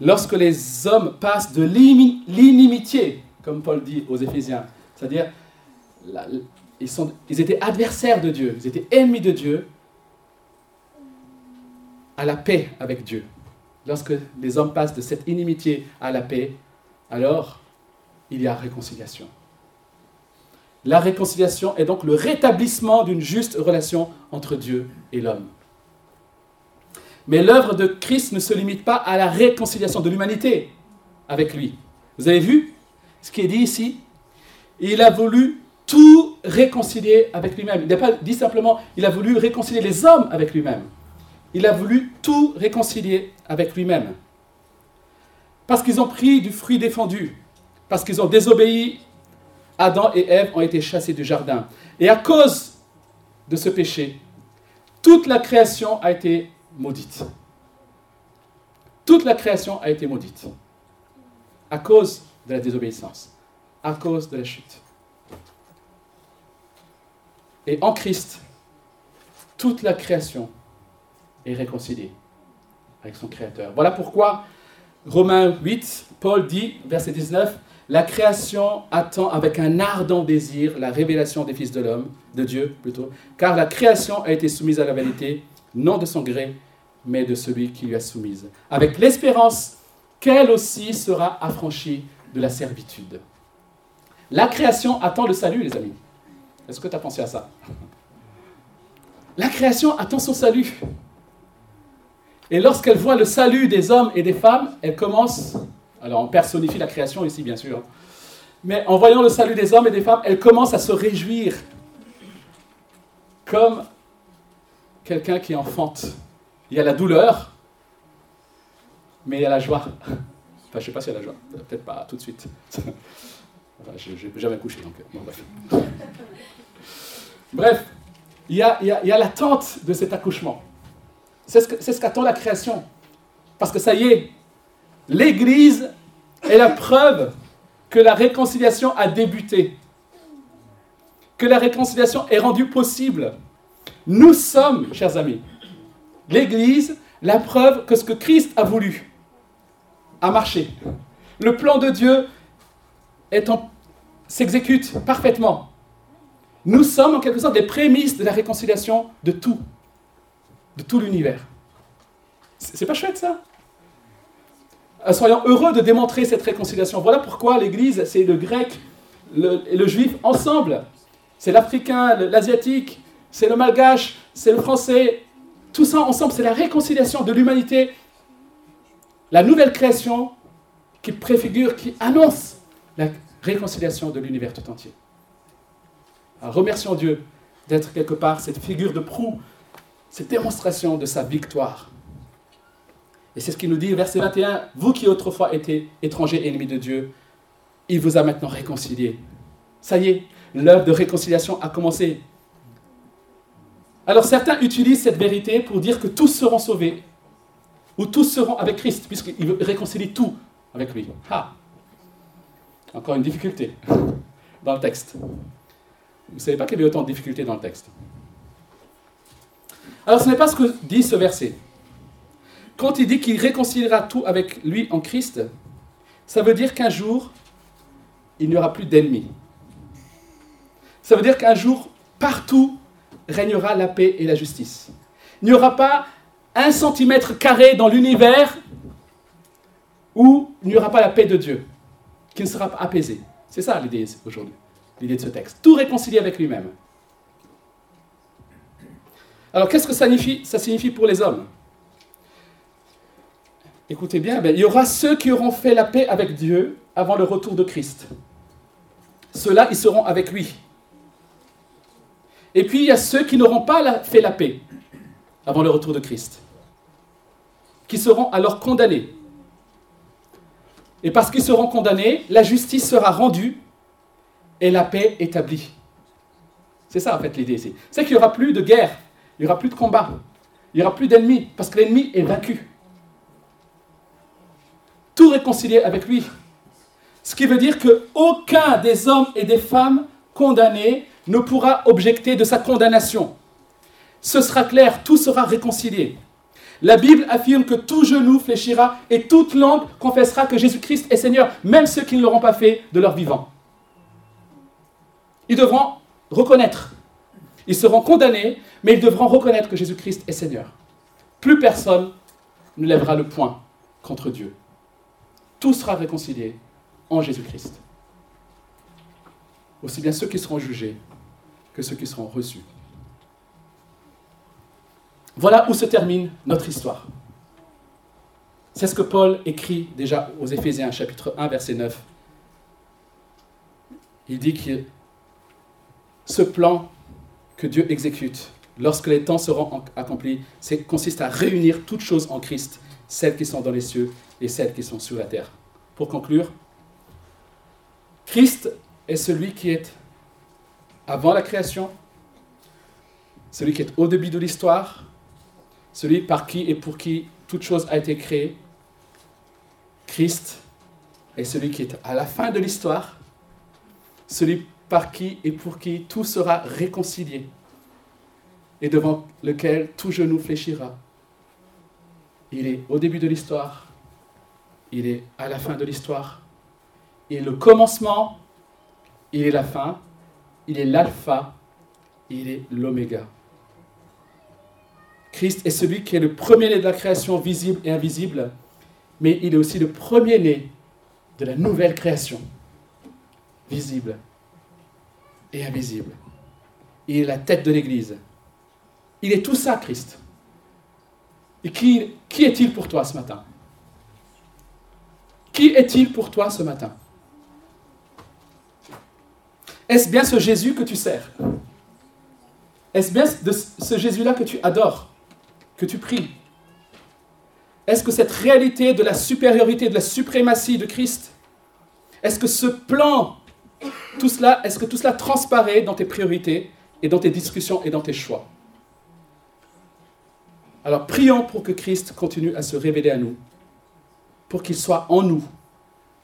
lorsque 0.00 0.32
les 0.32 0.86
hommes 0.86 1.16
passent 1.18 1.52
de 1.52 1.62
l'inimitié, 1.62 3.22
comme 3.42 3.62
Paul 3.62 3.82
dit 3.82 4.04
aux 4.08 4.16
Éphésiens, 4.16 4.64
c'est-à-dire 4.96 5.30
ils, 6.80 7.40
étaient 7.40 7.60
adversaires 7.60 8.20
de 8.20 8.30
Dieu, 8.30 8.56
ils 8.58 8.66
étaient 8.66 8.86
ennemis 8.90 9.20
de 9.20 9.30
Dieu, 9.32 9.66
à 12.16 12.24
la 12.24 12.36
paix 12.36 12.68
avec 12.78 13.02
Dieu. 13.04 13.24
Lorsque 13.86 14.12
les 14.40 14.58
hommes 14.58 14.74
passent 14.74 14.94
de 14.94 15.00
cette 15.00 15.26
inimitié 15.26 15.86
à 16.00 16.10
la 16.10 16.20
paix, 16.20 16.52
alors 17.10 17.60
il 18.30 18.42
y 18.42 18.46
a 18.46 18.54
réconciliation. 18.54 19.26
La 20.84 21.00
réconciliation 21.00 21.76
est 21.76 21.84
donc 21.84 22.04
le 22.04 22.14
rétablissement 22.14 23.04
d'une 23.04 23.20
juste 23.20 23.56
relation 23.58 24.10
entre 24.32 24.56
Dieu 24.56 24.88
et 25.12 25.20
l'homme. 25.20 25.46
Mais 27.30 27.44
l'œuvre 27.44 27.74
de 27.74 27.86
Christ 27.86 28.32
ne 28.32 28.40
se 28.40 28.52
limite 28.52 28.84
pas 28.84 28.96
à 28.96 29.16
la 29.16 29.28
réconciliation 29.30 30.00
de 30.00 30.10
l'humanité 30.10 30.68
avec 31.28 31.54
lui. 31.54 31.76
Vous 32.18 32.26
avez 32.26 32.40
vu 32.40 32.74
ce 33.22 33.30
qui 33.30 33.42
est 33.42 33.46
dit 33.46 33.58
ici? 33.58 33.98
Il 34.80 35.00
a 35.00 35.10
voulu 35.10 35.60
tout 35.86 36.38
réconcilier 36.42 37.28
avec 37.32 37.56
lui-même. 37.56 37.82
Il 37.82 37.86
n'a 37.86 37.96
pas 37.96 38.10
dit 38.10 38.34
simplement, 38.34 38.80
il 38.96 39.06
a 39.06 39.10
voulu 39.10 39.36
réconcilier 39.36 39.80
les 39.80 40.04
hommes 40.04 40.28
avec 40.32 40.52
lui-même. 40.52 40.82
Il 41.54 41.66
a 41.66 41.72
voulu 41.72 42.10
tout 42.20 42.52
réconcilier 42.56 43.32
avec 43.48 43.76
lui-même. 43.76 44.14
Parce 45.68 45.84
qu'ils 45.84 46.00
ont 46.00 46.08
pris 46.08 46.40
du 46.40 46.50
fruit 46.50 46.80
défendu, 46.80 47.36
parce 47.88 48.02
qu'ils 48.02 48.20
ont 48.20 48.26
désobéi, 48.26 48.98
Adam 49.78 50.10
et 50.16 50.28
Ève 50.28 50.50
ont 50.56 50.62
été 50.62 50.80
chassés 50.80 51.12
du 51.12 51.22
jardin. 51.22 51.68
Et 52.00 52.08
à 52.08 52.16
cause 52.16 52.72
de 53.48 53.54
ce 53.54 53.68
péché, 53.68 54.18
toute 55.00 55.28
la 55.28 55.38
création 55.38 56.02
a 56.02 56.10
été 56.10 56.50
maudite. 56.78 57.24
Toute 59.04 59.24
la 59.24 59.34
création 59.34 59.80
a 59.80 59.90
été 59.90 60.06
maudite 60.06 60.46
à 61.70 61.78
cause 61.78 62.22
de 62.46 62.54
la 62.54 62.60
désobéissance, 62.60 63.36
à 63.82 63.94
cause 63.94 64.28
de 64.28 64.36
la 64.38 64.44
chute. 64.44 64.80
Et 67.66 67.78
en 67.80 67.92
Christ, 67.92 68.40
toute 69.56 69.82
la 69.82 69.92
création 69.92 70.48
est 71.44 71.54
réconciliée 71.54 72.10
avec 73.02 73.16
son 73.16 73.28
Créateur. 73.28 73.72
Voilà 73.74 73.90
pourquoi 73.90 74.44
Romains 75.06 75.56
8, 75.62 76.06
Paul 76.20 76.46
dit, 76.46 76.76
verset 76.86 77.12
19, 77.12 77.58
la 77.88 78.02
création 78.02 78.82
attend 78.90 79.30
avec 79.30 79.58
un 79.58 79.80
ardent 79.80 80.22
désir 80.22 80.78
la 80.78 80.90
révélation 80.90 81.44
des 81.44 81.54
fils 81.54 81.72
de 81.72 81.80
l'homme, 81.80 82.08
de 82.34 82.44
Dieu 82.44 82.76
plutôt, 82.82 83.10
car 83.36 83.56
la 83.56 83.66
création 83.66 84.22
a 84.22 84.30
été 84.30 84.48
soumise 84.48 84.78
à 84.78 84.84
la 84.84 84.92
vanité, 84.92 85.42
non 85.74 85.98
de 85.98 86.06
son 86.06 86.22
gré, 86.22 86.56
mais 87.04 87.24
de 87.24 87.34
celui 87.34 87.70
qui 87.70 87.86
lui 87.86 87.94
a 87.94 88.00
soumise, 88.00 88.46
avec 88.70 88.98
l'espérance 88.98 89.78
qu'elle 90.18 90.50
aussi 90.50 90.92
sera 90.92 91.42
affranchie 91.44 92.04
de 92.34 92.40
la 92.40 92.50
servitude. 92.50 93.20
La 94.30 94.46
création 94.46 95.02
attend 95.02 95.26
le 95.26 95.32
salut, 95.32 95.62
les 95.62 95.76
amis. 95.76 95.94
Est-ce 96.68 96.78
que 96.78 96.88
tu 96.88 96.94
as 96.94 97.00
pensé 97.00 97.22
à 97.22 97.26
ça? 97.26 97.48
La 99.36 99.48
création 99.48 99.98
attend 99.98 100.18
son 100.18 100.34
salut. 100.34 100.80
Et 102.50 102.60
lorsqu'elle 102.60 102.98
voit 102.98 103.16
le 103.16 103.24
salut 103.24 103.68
des 103.68 103.90
hommes 103.90 104.12
et 104.14 104.22
des 104.22 104.32
femmes, 104.32 104.72
elle 104.82 104.96
commence, 104.96 105.56
alors 106.02 106.20
on 106.20 106.28
personnifie 106.28 106.78
la 106.78 106.86
création 106.86 107.24
ici 107.24 107.42
bien 107.42 107.56
sûr, 107.56 107.82
mais 108.62 108.84
en 108.86 108.98
voyant 108.98 109.22
le 109.22 109.28
salut 109.28 109.54
des 109.54 109.72
hommes 109.72 109.86
et 109.86 109.90
des 109.90 110.02
femmes, 110.02 110.20
elle 110.24 110.38
commence 110.38 110.74
à 110.74 110.78
se 110.78 110.92
réjouir 110.92 111.54
comme 113.46 113.84
quelqu'un 115.10 115.40
qui 115.40 115.56
enfante 115.56 116.06
il 116.70 116.76
y 116.76 116.80
a 116.80 116.84
la 116.84 116.92
douleur, 116.92 117.50
mais 119.26 119.38
il 119.38 119.42
y 119.42 119.46
a 119.46 119.50
la 119.50 119.58
joie. 119.58 119.82
Enfin, 120.06 120.14
je 120.74 120.78
ne 120.78 120.82
sais 120.82 120.92
pas 120.92 121.00
s'il 121.00 121.12
y 121.12 121.16
a 121.16 121.18
la 121.18 121.24
joie. 121.24 121.34
Peut-être 121.50 121.84
pas 121.84 122.06
tout 122.08 122.16
de 122.16 122.20
suite. 122.20 122.46
Enfin, 123.82 123.92
je 123.96 124.10
n'ai 124.10 124.32
jamais 124.36 124.58
couché, 124.58 124.78
donc 124.82 124.92
bref. 127.50 127.82
Il 128.50 128.56
y 128.56 128.62
a, 128.62 128.78
il 128.82 128.88
y 128.88 129.12
a, 129.12 129.16
l'attente 129.16 129.78
de 129.84 129.94
cet 129.94 130.12
accouchement. 130.12 130.62
C'est 131.46 131.62
ce 131.62 131.98
qu'attend 131.98 132.22
la 132.22 132.34
création. 132.34 132.84
Parce 133.58 133.72
que 133.72 133.78
ça 133.78 133.94
y 133.94 134.06
est, 134.06 134.30
l'Église 135.08 135.88
est 136.42 136.58
la 136.58 136.68
preuve 136.68 137.32
que 137.88 137.98
la 137.98 138.12
réconciliation 138.12 138.94
a 138.98 139.08
débuté. 139.08 139.78
Que 141.38 141.46
la 141.46 141.58
réconciliation 141.58 142.28
est 142.28 142.38
rendue 142.38 142.68
possible. 142.68 143.32
Nous 144.10 144.34
sommes, 144.34 144.92
chers 144.92 145.16
amis, 145.16 145.40
l'Église, 146.28 146.98
la 147.22 147.38
preuve 147.38 147.86
que 147.86 147.94
ce 147.94 148.02
que 148.02 148.12
Christ 148.12 148.50
a 148.56 148.64
voulu 148.64 149.08
a 150.20 150.32
marché. 150.32 150.68
Le 151.38 151.56
plan 151.56 151.78
de 151.78 151.90
Dieu 151.90 152.26
s'exécute 154.26 154.98
parfaitement. 155.04 155.68
Nous 156.66 156.82
sommes 156.82 157.14
en 157.14 157.20
quelque 157.20 157.38
sorte 157.38 157.54
des 157.54 157.62
prémices 157.62 158.18
de 158.18 158.24
la 158.24 158.32
réconciliation 158.32 159.10
de 159.22 159.30
tout, 159.30 159.60
de 160.76 160.82
tout 160.82 160.98
l'univers. 160.98 161.46
C'est 162.58 162.86
pas 162.86 162.94
chouette 162.94 163.16
ça? 163.16 163.40
Euh, 165.06 165.12
Soyons 165.12 165.42
heureux 165.44 165.72
de 165.72 165.82
démontrer 165.82 166.24
cette 166.24 166.42
réconciliation. 166.42 167.00
Voilà 167.00 167.20
pourquoi 167.20 167.58
l'Église, 167.58 168.02
c'est 168.06 168.24
le 168.24 168.34
grec 168.34 168.76
et 169.36 169.76
le 169.76 169.86
juif 169.86 170.16
ensemble. 170.24 170.82
C'est 171.38 171.52
l'africain, 171.52 172.16
l'asiatique, 172.16 172.99
c'est 173.30 173.48
le 173.48 173.56
malgache, 173.56 174.16
c'est 174.34 174.52
le 174.52 174.60
français. 174.60 175.22
Tout 175.72 175.84
ça 175.84 176.00
ensemble, 176.00 176.32
c'est 176.32 176.42
la 176.42 176.52
réconciliation 176.52 177.22
de 177.22 177.32
l'humanité. 177.32 177.90
La 179.30 179.42
nouvelle 179.42 179.72
création 179.72 180.32
qui 181.02 181.12
préfigure, 181.12 181.76
qui 181.76 181.94
annonce 182.00 182.56
la 182.98 183.08
réconciliation 183.42 184.10
de 184.10 184.20
l'univers 184.20 184.52
tout 184.52 184.68
entier. 184.70 184.92
Remercions 186.42 186.94
Dieu 186.94 187.22
d'être 187.68 187.92
quelque 187.92 188.14
part 188.14 188.40
cette 188.40 188.58
figure 188.58 188.92
de 188.92 189.00
proue, 189.00 189.40
cette 190.10 190.28
démonstration 190.28 190.98
de 190.98 191.06
sa 191.06 191.22
victoire. 191.22 191.90
Et 193.36 193.40
c'est 193.40 193.52
ce 193.52 193.56
qu'il 193.56 193.70
nous 193.70 193.76
dit, 193.76 193.94
verset 193.94 194.18
21, 194.18 194.68
vous 194.74 194.92
qui 194.92 195.06
autrefois 195.06 195.54
étiez 195.54 195.88
étrangers 196.02 196.46
ennemis 196.48 196.66
de 196.66 196.78
Dieu, 196.78 197.12
il 197.88 198.00
vous 198.00 198.16
a 198.16 198.22
maintenant 198.22 198.48
réconciliés. 198.48 199.18
Ça 199.80 199.98
y 199.98 200.08
est, 200.08 200.24
l'œuvre 200.54 200.84
de 200.84 200.92
réconciliation 200.92 201.60
a 201.62 201.68
commencé. 201.68 202.20
Alors 204.10 204.24
certains 204.24 204.58
utilisent 204.58 205.04
cette 205.04 205.18
vérité 205.18 205.60
pour 205.60 205.78
dire 205.78 206.00
que 206.00 206.08
tous 206.08 206.26
seront 206.26 206.58
sauvés, 206.58 207.04
ou 207.96 208.06
tous 208.06 208.24
seront 208.24 208.56
avec 208.56 208.74
Christ, 208.74 209.06
puisqu'il 209.06 209.52
réconcilie 209.60 210.12
tout 210.12 210.34
avec 210.74 210.92
lui. 210.92 211.06
Ah 211.30 211.52
Encore 212.92 213.14
une 213.14 213.22
difficulté 213.22 213.76
dans 214.64 214.74
le 214.74 214.80
texte. 214.80 215.14
Vous 215.14 216.34
ne 216.34 216.40
savez 216.40 216.56
pas 216.56 216.66
qu'il 216.66 216.76
y 216.76 216.80
avait 216.80 216.90
autant 216.90 217.02
de 217.02 217.06
difficultés 217.06 217.44
dans 217.44 217.54
le 217.54 217.60
texte. 217.60 217.86
Alors 220.04 220.20
ce 220.20 220.28
n'est 220.28 220.36
pas 220.36 220.48
ce 220.48 220.56
que 220.56 220.74
dit 220.82 221.04
ce 221.04 221.14
verset. 221.14 221.54
Quand 222.76 222.98
il 222.98 223.06
dit 223.06 223.20
qu'il 223.20 223.40
réconciliera 223.40 224.02
tout 224.02 224.24
avec 224.26 224.64
lui 224.64 224.88
en 224.90 224.98
Christ, 224.98 225.40
ça 226.26 226.42
veut 226.42 226.54
dire 226.54 226.74
qu'un 226.74 226.90
jour, 226.90 227.30
il 228.40 228.48
n'y 228.48 228.56
aura 228.56 228.72
plus 228.72 228.86
d'ennemis. 228.86 229.28
Ça 231.00 231.14
veut 231.14 231.22
dire 231.22 231.38
qu'un 231.38 231.54
jour, 231.54 231.88
partout, 232.18 232.76
régnera 233.30 233.74
la 233.74 233.88
paix 233.88 234.16
et 234.18 234.24
la 234.24 234.34
justice. 234.34 234.90
Il 235.42 235.46
n'y 235.46 235.52
aura 235.52 235.76
pas 235.76 236.06
un 236.54 236.70
centimètre 236.72 237.38
carré 237.38 237.74
dans 237.74 237.88
l'univers 237.88 238.58
où 240.14 240.52
il 240.62 240.68
n'y 240.68 240.76
aura 240.76 240.90
pas 240.90 241.00
la 241.00 241.08
paix 241.08 241.24
de 241.24 241.36
Dieu, 241.36 241.64
qui 242.34 242.42
ne 242.42 242.48
sera 242.48 242.68
pas 242.68 242.78
apaisée. 242.78 243.20
C'est 243.48 243.62
ça 243.62 243.80
l'idée 243.80 244.04
aujourd'hui 244.24 244.54
l'idée 245.00 245.16
de 245.16 245.20
ce 245.20 245.28
texte. 245.28 245.58
Tout 245.62 245.74
réconcilier 245.74 246.18
avec 246.18 246.38
lui-même. 246.38 246.68
Alors 249.52 249.68
qu'est-ce 249.68 249.86
que 249.86 249.92
ça 249.94 250.58
signifie, 250.58 250.90
pour 250.90 251.06
les 251.06 251.20
hommes? 251.20 251.46
Écoutez 253.88 254.20
bien, 254.20 254.40
ben, 254.40 254.54
il 254.54 254.60
y 254.60 254.64
aura 254.64 254.84
ceux 254.84 255.16
qui 255.16 255.32
auront 255.32 255.50
fait 255.50 255.74
la 255.74 255.84
paix 255.84 256.06
avec 256.06 256.34
Dieu 256.34 256.78
avant 256.94 257.16
le 257.16 257.24
retour 257.24 257.54
de 257.54 257.64
Christ. 257.64 258.06
Ceux-là, 259.34 259.66
ils 259.70 259.76
seront 259.76 260.04
avec 260.04 260.30
lui. 260.30 260.54
Et 262.54 262.64
puis 262.64 262.80
il 262.80 262.84
y 262.86 262.90
a 262.90 262.96
ceux 262.96 263.24
qui 263.24 263.36
n'auront 263.36 263.62
pas 263.62 264.00
fait 264.00 264.20
la 264.20 264.30
paix 264.30 264.60
avant 265.46 265.62
le 265.62 265.70
retour 265.70 265.92
de 265.92 266.00
Christ, 266.00 266.40
qui 267.86 267.98
seront 267.98 268.30
alors 268.30 268.60
condamnés. 268.60 269.14
Et 271.02 271.10
parce 271.10 271.30
qu'ils 271.30 271.42
seront 271.42 271.66
condamnés, 271.68 272.24
la 272.28 272.42
justice 272.42 272.88
sera 272.88 273.10
rendue 273.10 273.58
et 274.60 274.70
la 274.70 274.84
paix 274.84 275.16
établie. 275.18 275.70
C'est 276.88 277.00
ça 277.00 277.16
en 277.16 277.20
fait 277.20 277.36
l'idée 277.36 277.54
ici. 277.54 277.74
C'est 277.90 278.04
qu'il 278.04 278.12
n'y 278.12 278.18
aura 278.18 278.32
plus 278.32 278.52
de 278.52 278.60
guerre, 278.60 278.98
il 279.38 279.42
n'y 279.42 279.46
aura 279.46 279.58
plus 279.58 279.68
de 279.68 279.74
combat, 279.74 280.10
il 280.74 280.78
n'y 280.78 280.86
aura 280.86 280.94
plus 280.94 281.08
d'ennemis, 281.08 281.48
parce 281.56 281.70
que 281.70 281.78
l'ennemi 281.78 282.10
est 282.14 282.22
vaincu. 282.22 282.68
Tout 285.14 285.30
réconcilié 285.30 285.82
avec 285.82 286.06
lui. 286.06 286.24
Ce 287.22 287.34
qui 287.34 287.46
veut 287.46 287.58
dire 287.58 287.78
qu'aucun 287.78 288.78
des 288.78 289.08
hommes 289.08 289.26
et 289.36 289.44
des 289.44 289.58
femmes 289.58 290.06
condamnés 290.34 291.06
ne 291.30 291.38
pourra 291.38 291.82
objecter 291.86 292.34
de 292.36 292.44
sa 292.44 292.58
condamnation. 292.58 293.36
Ce 294.20 294.42
sera 294.42 294.64
clair, 294.64 295.02
tout 295.04 295.16
sera 295.16 295.44
réconcilié. 295.44 296.18
La 296.82 296.96
Bible 296.96 297.24
affirme 297.28 297.64
que 297.64 297.74
tout 297.74 298.04
genou 298.04 298.40
fléchira 298.40 298.96
et 299.10 299.28
toute 299.28 299.54
langue 299.54 299.82
confessera 299.98 300.46
que 300.46 300.58
Jésus-Christ 300.58 301.06
est 301.10 301.16
Seigneur, 301.16 301.52
même 301.62 301.86
ceux 301.86 302.02
qui 302.02 302.16
ne 302.16 302.22
l'auront 302.22 302.40
pas 302.40 302.52
fait 302.52 302.82
de 302.92 303.00
leur 303.00 303.14
vivant. 303.14 303.48
Ils 305.48 305.56
devront 305.56 305.94
reconnaître. 306.30 306.94
Ils 307.66 307.74
seront 307.74 308.00
condamnés, 308.00 308.58
mais 308.82 308.94
ils 308.94 309.00
devront 309.00 309.28
reconnaître 309.28 309.68
que 309.68 309.76
Jésus-Christ 309.76 310.24
est 310.26 310.32
Seigneur. 310.32 310.72
Plus 311.40 311.58
personne 311.58 312.10
ne 312.76 312.86
lèvera 312.86 313.14
le 313.14 313.28
poing 313.28 313.62
contre 314.02 314.30
Dieu. 314.30 314.54
Tout 315.60 315.74
sera 315.74 315.94
réconcilié 315.94 316.56
en 317.08 317.20
Jésus-Christ. 317.20 317.80
Aussi 319.82 320.00
bien 320.00 320.12
ceux 320.12 320.26
qui 320.26 320.38
seront 320.38 320.58
jugés 320.58 320.96
que 321.74 321.82
ceux 321.82 321.96
qui 321.96 322.06
seront 322.06 322.26
reçus. 322.26 322.62
Voilà 325.36 325.68
où 325.70 325.74
se 325.74 325.84
termine 325.84 326.30
notre 326.46 326.68
histoire. 326.68 327.06
C'est 328.74 328.86
ce 328.86 328.94
que 328.94 329.02
Paul 329.02 329.40
écrit 329.44 329.88
déjà 329.96 330.30
aux 330.40 330.46
Éphésiens 330.46 330.90
chapitre 330.90 331.34
1 331.36 331.48
verset 331.48 331.74
9. 331.74 332.02
Il 334.28 334.38
dit 334.38 334.54
que 334.54 334.82
ce 336.24 336.42
plan 336.42 336.90
que 337.56 337.66
Dieu 337.66 337.90
exécute 337.90 338.50
lorsque 338.78 339.06
les 339.08 339.24
temps 339.24 339.38
seront 339.38 339.82
accomplis, 339.96 340.40
consiste 340.86 341.20
à 341.20 341.28
réunir 341.28 341.84
toutes 341.84 342.00
choses 342.00 342.30
en 342.30 342.40
Christ, 342.40 342.80
celles 343.08 343.36
qui 343.36 343.44
sont 343.44 343.60
dans 343.60 343.70
les 343.70 343.80
cieux 343.80 344.12
et 344.40 344.48
celles 344.48 344.72
qui 344.72 344.82
sont 344.82 344.98
sur 344.98 345.16
la 345.16 345.24
terre. 345.24 345.50
Pour 345.96 346.08
conclure, 346.08 346.52
Christ 348.24 348.72
est 349.08 349.16
celui 349.16 349.52
qui 349.52 349.70
est 349.70 349.92
avant 351.10 351.32
la 351.32 351.42
création, 351.42 351.90
celui 353.50 353.72
qui 353.72 353.82
est 353.82 353.92
au 353.96 354.06
début 354.06 354.30
de 354.30 354.38
l'histoire, 354.38 355.02
celui 355.92 356.20
par 356.20 356.46
qui 356.46 356.70
et 356.70 356.76
pour 356.76 356.96
qui 356.96 357.26
toute 357.48 357.62
chose 357.62 357.86
a 357.90 357.96
été 357.96 358.16
créée. 358.16 358.56
Christ 360.06 360.60
est 361.36 361.42
celui 361.42 361.70
qui 361.70 361.82
est 361.82 361.98
à 362.04 362.14
la 362.14 362.26
fin 362.26 362.52
de 362.52 362.60
l'histoire, 362.60 363.16
celui 364.28 364.66
par 364.88 365.10
qui 365.10 365.38
et 365.42 365.50
pour 365.50 365.80
qui 365.80 366.04
tout 366.08 366.22
sera 366.22 366.58
réconcilié 366.58 367.48
et 368.80 368.88
devant 368.88 369.26
lequel 369.42 369.90
tout 369.96 370.12
genou 370.12 370.38
fléchira. 370.38 370.96
Il 372.52 372.68
est 372.68 372.80
au 372.88 373.00
début 373.00 373.18
de 373.18 373.26
l'histoire, 373.26 373.88
il 374.92 375.08
est 375.08 375.24
à 375.38 375.48
la 375.48 375.58
fin 375.58 375.74
de 375.74 375.84
l'histoire, 375.84 376.40
il 377.28 377.38
est 377.38 377.40
le 377.40 377.52
commencement, 377.52 378.38
il 379.32 379.42
est 379.42 379.50
la 379.50 379.64
fin, 379.64 380.00
il 380.70 380.78
est 380.78 380.84
l'alpha, 380.84 381.52
il 382.30 382.48
est 382.48 382.62
l'oméga. 382.70 383.26
Christ 385.32 385.66
est 385.66 385.70
celui 385.70 386.04
qui 386.04 386.14
est 386.14 386.20
le 386.20 386.34
premier-né 386.34 386.78
de 386.78 386.84
la 386.84 386.92
création 386.92 387.38
visible 387.38 387.80
et 387.84 387.90
invisible, 387.90 388.52
mais 389.20 389.40
il 389.42 389.54
est 389.54 389.56
aussi 389.56 389.80
le 389.80 389.88
premier-né 389.90 390.70
de 391.38 391.44
la 391.44 391.56
nouvelle 391.56 391.92
création, 391.96 392.40
visible 393.68 394.16
et 395.52 395.66
invisible. 395.66 396.12
Il 397.08 397.16
est 397.16 397.24
la 397.24 397.38
tête 397.38 397.64
de 397.64 397.72
l'Église. 397.72 398.16
Il 399.22 399.32
est 399.32 399.44
tout 399.44 399.56
ça, 399.56 399.76
Christ. 399.76 400.20
Et 401.64 401.70
qui, 401.72 402.12
qui 402.28 402.44
est-il 402.44 402.72
pour 402.72 402.86
toi 402.86 403.02
ce 403.02 403.14
matin? 403.14 403.42
Qui 405.52 405.74
est-il 405.74 406.12
pour 406.12 406.30
toi 406.30 406.48
ce 406.48 406.62
matin? 406.62 406.94
Est-ce 409.90 410.08
bien 410.08 410.22
ce 410.22 410.38
Jésus 410.38 410.74
que 410.74 410.84
tu 410.84 410.94
sers? 410.94 411.32
Est-ce 412.94 413.12
bien 413.12 413.24
ce 413.26 413.98
Jésus-là 413.98 414.34
que 414.34 414.44
tu 414.44 414.60
adores, 414.62 415.12
que 415.76 415.84
tu 415.84 415.98
pries 415.98 416.30
Est-ce 417.88 418.04
que 418.04 418.12
cette 418.12 418.30
réalité 418.30 418.94
de 418.94 419.02
la 419.02 419.14
supériorité, 419.14 419.88
de 419.88 419.94
la 419.94 420.00
suprématie 420.00 420.78
de 420.78 420.86
Christ, 420.86 421.32
est-ce 422.22 422.38
que 422.38 422.46
ce 422.46 422.68
plan 422.68 423.38
tout 424.20 424.28
cela, 424.28 424.60
est-ce 424.62 424.78
que 424.78 424.84
tout 424.84 424.96
cela 424.96 425.12
transparaît 425.12 425.82
dans 425.82 425.94
tes 425.94 426.04
priorités 426.04 426.70
et 427.02 427.08
dans 427.08 427.18
tes 427.18 427.30
discussions 427.30 427.82
et 427.82 427.90
dans 427.90 428.00
tes 428.00 428.12
choix? 428.12 428.46
Alors 430.84 431.08
prions 431.08 431.42
pour 431.42 431.64
que 431.64 431.72
Christ 431.72 432.14
continue 432.14 432.54
à 432.54 432.62
se 432.62 432.76
révéler 432.76 433.10
à 433.10 433.16
nous, 433.16 433.34
pour 434.48 434.62
qu'il 434.62 434.76
soit 434.76 435.06
en 435.08 435.22
nous 435.22 435.42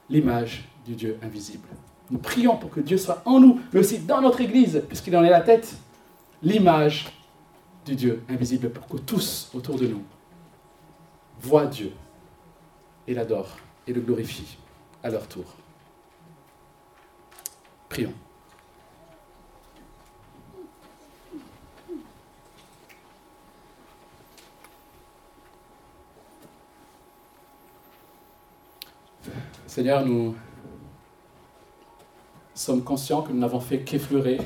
l'image 0.08 0.68
du 0.84 0.94
Dieu 0.94 1.18
invisible. 1.20 1.66
Nous 2.10 2.18
prions 2.18 2.56
pour 2.56 2.70
que 2.70 2.80
Dieu 2.80 2.98
soit 2.98 3.22
en 3.24 3.40
nous, 3.40 3.60
mais 3.72 3.80
aussi 3.80 3.98
dans 3.98 4.20
notre 4.20 4.40
Église, 4.40 4.82
puisqu'il 4.88 5.16
en 5.16 5.24
est 5.24 5.30
la 5.30 5.40
tête, 5.40 5.74
l'image 6.42 7.06
du 7.84 7.94
Dieu 7.96 8.22
invisible, 8.28 8.70
pour 8.70 8.86
que 8.86 8.96
tous 8.96 9.50
autour 9.54 9.78
de 9.78 9.86
nous 9.86 10.02
voient 11.40 11.66
Dieu 11.66 11.92
et 13.06 13.14
l'adorent 13.14 13.56
et 13.86 13.92
le 13.92 14.00
glorifient 14.00 14.56
à 15.02 15.10
leur 15.10 15.26
tour. 15.26 15.44
Prions. 17.88 18.12
Seigneur, 29.66 30.06
nous 30.06 30.34
sommes 32.66 32.82
conscients 32.82 33.22
que 33.22 33.32
nous 33.32 33.38
n'avons 33.38 33.60
fait 33.60 33.82
qu'effleurer 33.82 34.38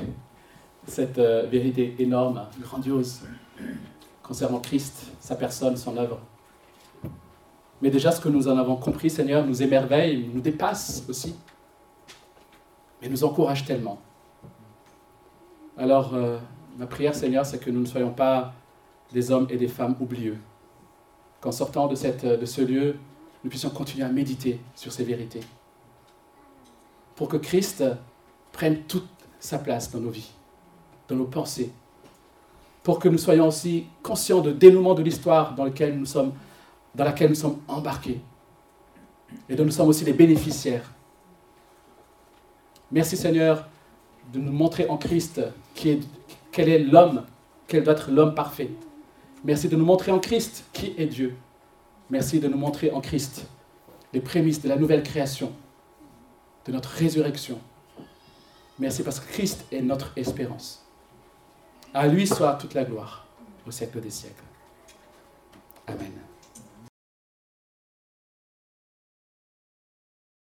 cette 0.85 1.17
euh, 1.17 1.47
vérité 1.47 1.95
énorme, 1.97 2.45
grandiose, 2.61 3.21
concernant 4.21 4.59
Christ, 4.59 5.07
sa 5.19 5.35
personne, 5.35 5.75
son 5.75 5.97
œuvre. 5.97 6.19
Mais 7.81 7.89
déjà, 7.89 8.11
ce 8.11 8.21
que 8.21 8.29
nous 8.29 8.47
en 8.47 8.57
avons 8.57 8.75
compris, 8.75 9.09
Seigneur, 9.09 9.45
nous 9.45 9.63
émerveille, 9.63 10.29
nous 10.31 10.41
dépasse 10.41 11.03
aussi, 11.09 11.35
mais 13.01 13.09
nous 13.09 13.23
encourage 13.23 13.65
tellement. 13.65 13.99
Alors, 15.75 16.13
euh, 16.13 16.37
ma 16.77 16.85
prière, 16.85 17.15
Seigneur, 17.15 17.43
c'est 17.43 17.57
que 17.57 17.71
nous 17.71 17.81
ne 17.81 17.87
soyons 17.87 18.11
pas 18.11 18.53
des 19.11 19.31
hommes 19.31 19.47
et 19.49 19.57
des 19.57 19.67
femmes 19.67 19.95
oublieux. 19.99 20.37
Qu'en 21.39 21.51
sortant 21.51 21.87
de, 21.87 21.95
cette, 21.95 22.23
de 22.23 22.45
ce 22.45 22.61
lieu, 22.61 22.97
nous 23.43 23.49
puissions 23.49 23.71
continuer 23.71 24.05
à 24.05 24.09
méditer 24.09 24.59
sur 24.75 24.91
ces 24.91 25.03
vérités. 25.03 25.41
Pour 27.15 27.27
que 27.27 27.37
Christ 27.37 27.83
prenne 28.51 28.81
toute 28.83 29.07
sa 29.39 29.57
place 29.57 29.91
dans 29.91 29.99
nos 29.99 30.09
vies, 30.09 30.31
dans 31.07 31.15
nos 31.15 31.25
pensées. 31.25 31.71
Pour 32.83 32.99
que 32.99 33.09
nous 33.09 33.17
soyons 33.17 33.47
aussi 33.47 33.85
conscients 34.01 34.41
du 34.41 34.53
dénouement 34.53 34.93
de 34.93 35.03
l'histoire 35.03 35.53
dans, 35.55 35.65
lequel 35.65 35.97
nous 35.97 36.05
sommes, 36.05 36.33
dans 36.95 37.03
laquelle 37.03 37.29
nous 37.29 37.35
sommes 37.35 37.59
embarqués. 37.67 38.19
Et 39.47 39.55
dont 39.55 39.65
nous 39.65 39.71
sommes 39.71 39.87
aussi 39.87 40.03
les 40.03 40.13
bénéficiaires. 40.13 40.91
Merci 42.91 43.15
Seigneur 43.15 43.67
de 44.33 44.39
nous 44.39 44.51
montrer 44.51 44.87
en 44.89 44.97
Christ 44.97 45.41
qui 45.73 45.89
est, 45.89 45.99
quel 46.51 46.69
est 46.69 46.79
l'homme, 46.79 47.23
quel 47.67 47.83
doit 47.83 47.93
être 47.93 48.11
l'homme 48.11 48.35
parfait. 48.35 48.69
Merci 49.43 49.69
de 49.69 49.75
nous 49.75 49.85
montrer 49.85 50.11
en 50.11 50.19
Christ 50.19 50.65
qui 50.73 50.93
est 50.97 51.07
Dieu. 51.07 51.35
Merci 52.09 52.39
de 52.39 52.47
nous 52.47 52.57
montrer 52.57 52.91
en 52.91 53.01
Christ 53.01 53.47
les 54.13 54.19
prémices 54.19 54.61
de 54.61 54.67
la 54.67 54.75
nouvelle 54.75 55.03
création, 55.03 55.51
de 56.65 56.71
notre 56.71 56.89
résurrection. 56.89 57.57
Merci 58.81 59.03
parce 59.03 59.19
que 59.19 59.31
Christ 59.31 59.63
est 59.71 59.81
notre 59.83 60.11
espérance. 60.15 60.83
À 61.93 62.07
lui 62.07 62.25
soit 62.25 62.55
toute 62.55 62.73
la 62.73 62.83
gloire 62.83 63.27
au 63.67 63.69
siècle 63.69 64.01
des 64.01 64.09
siècles. 64.09 64.43
Amen. 65.85 66.30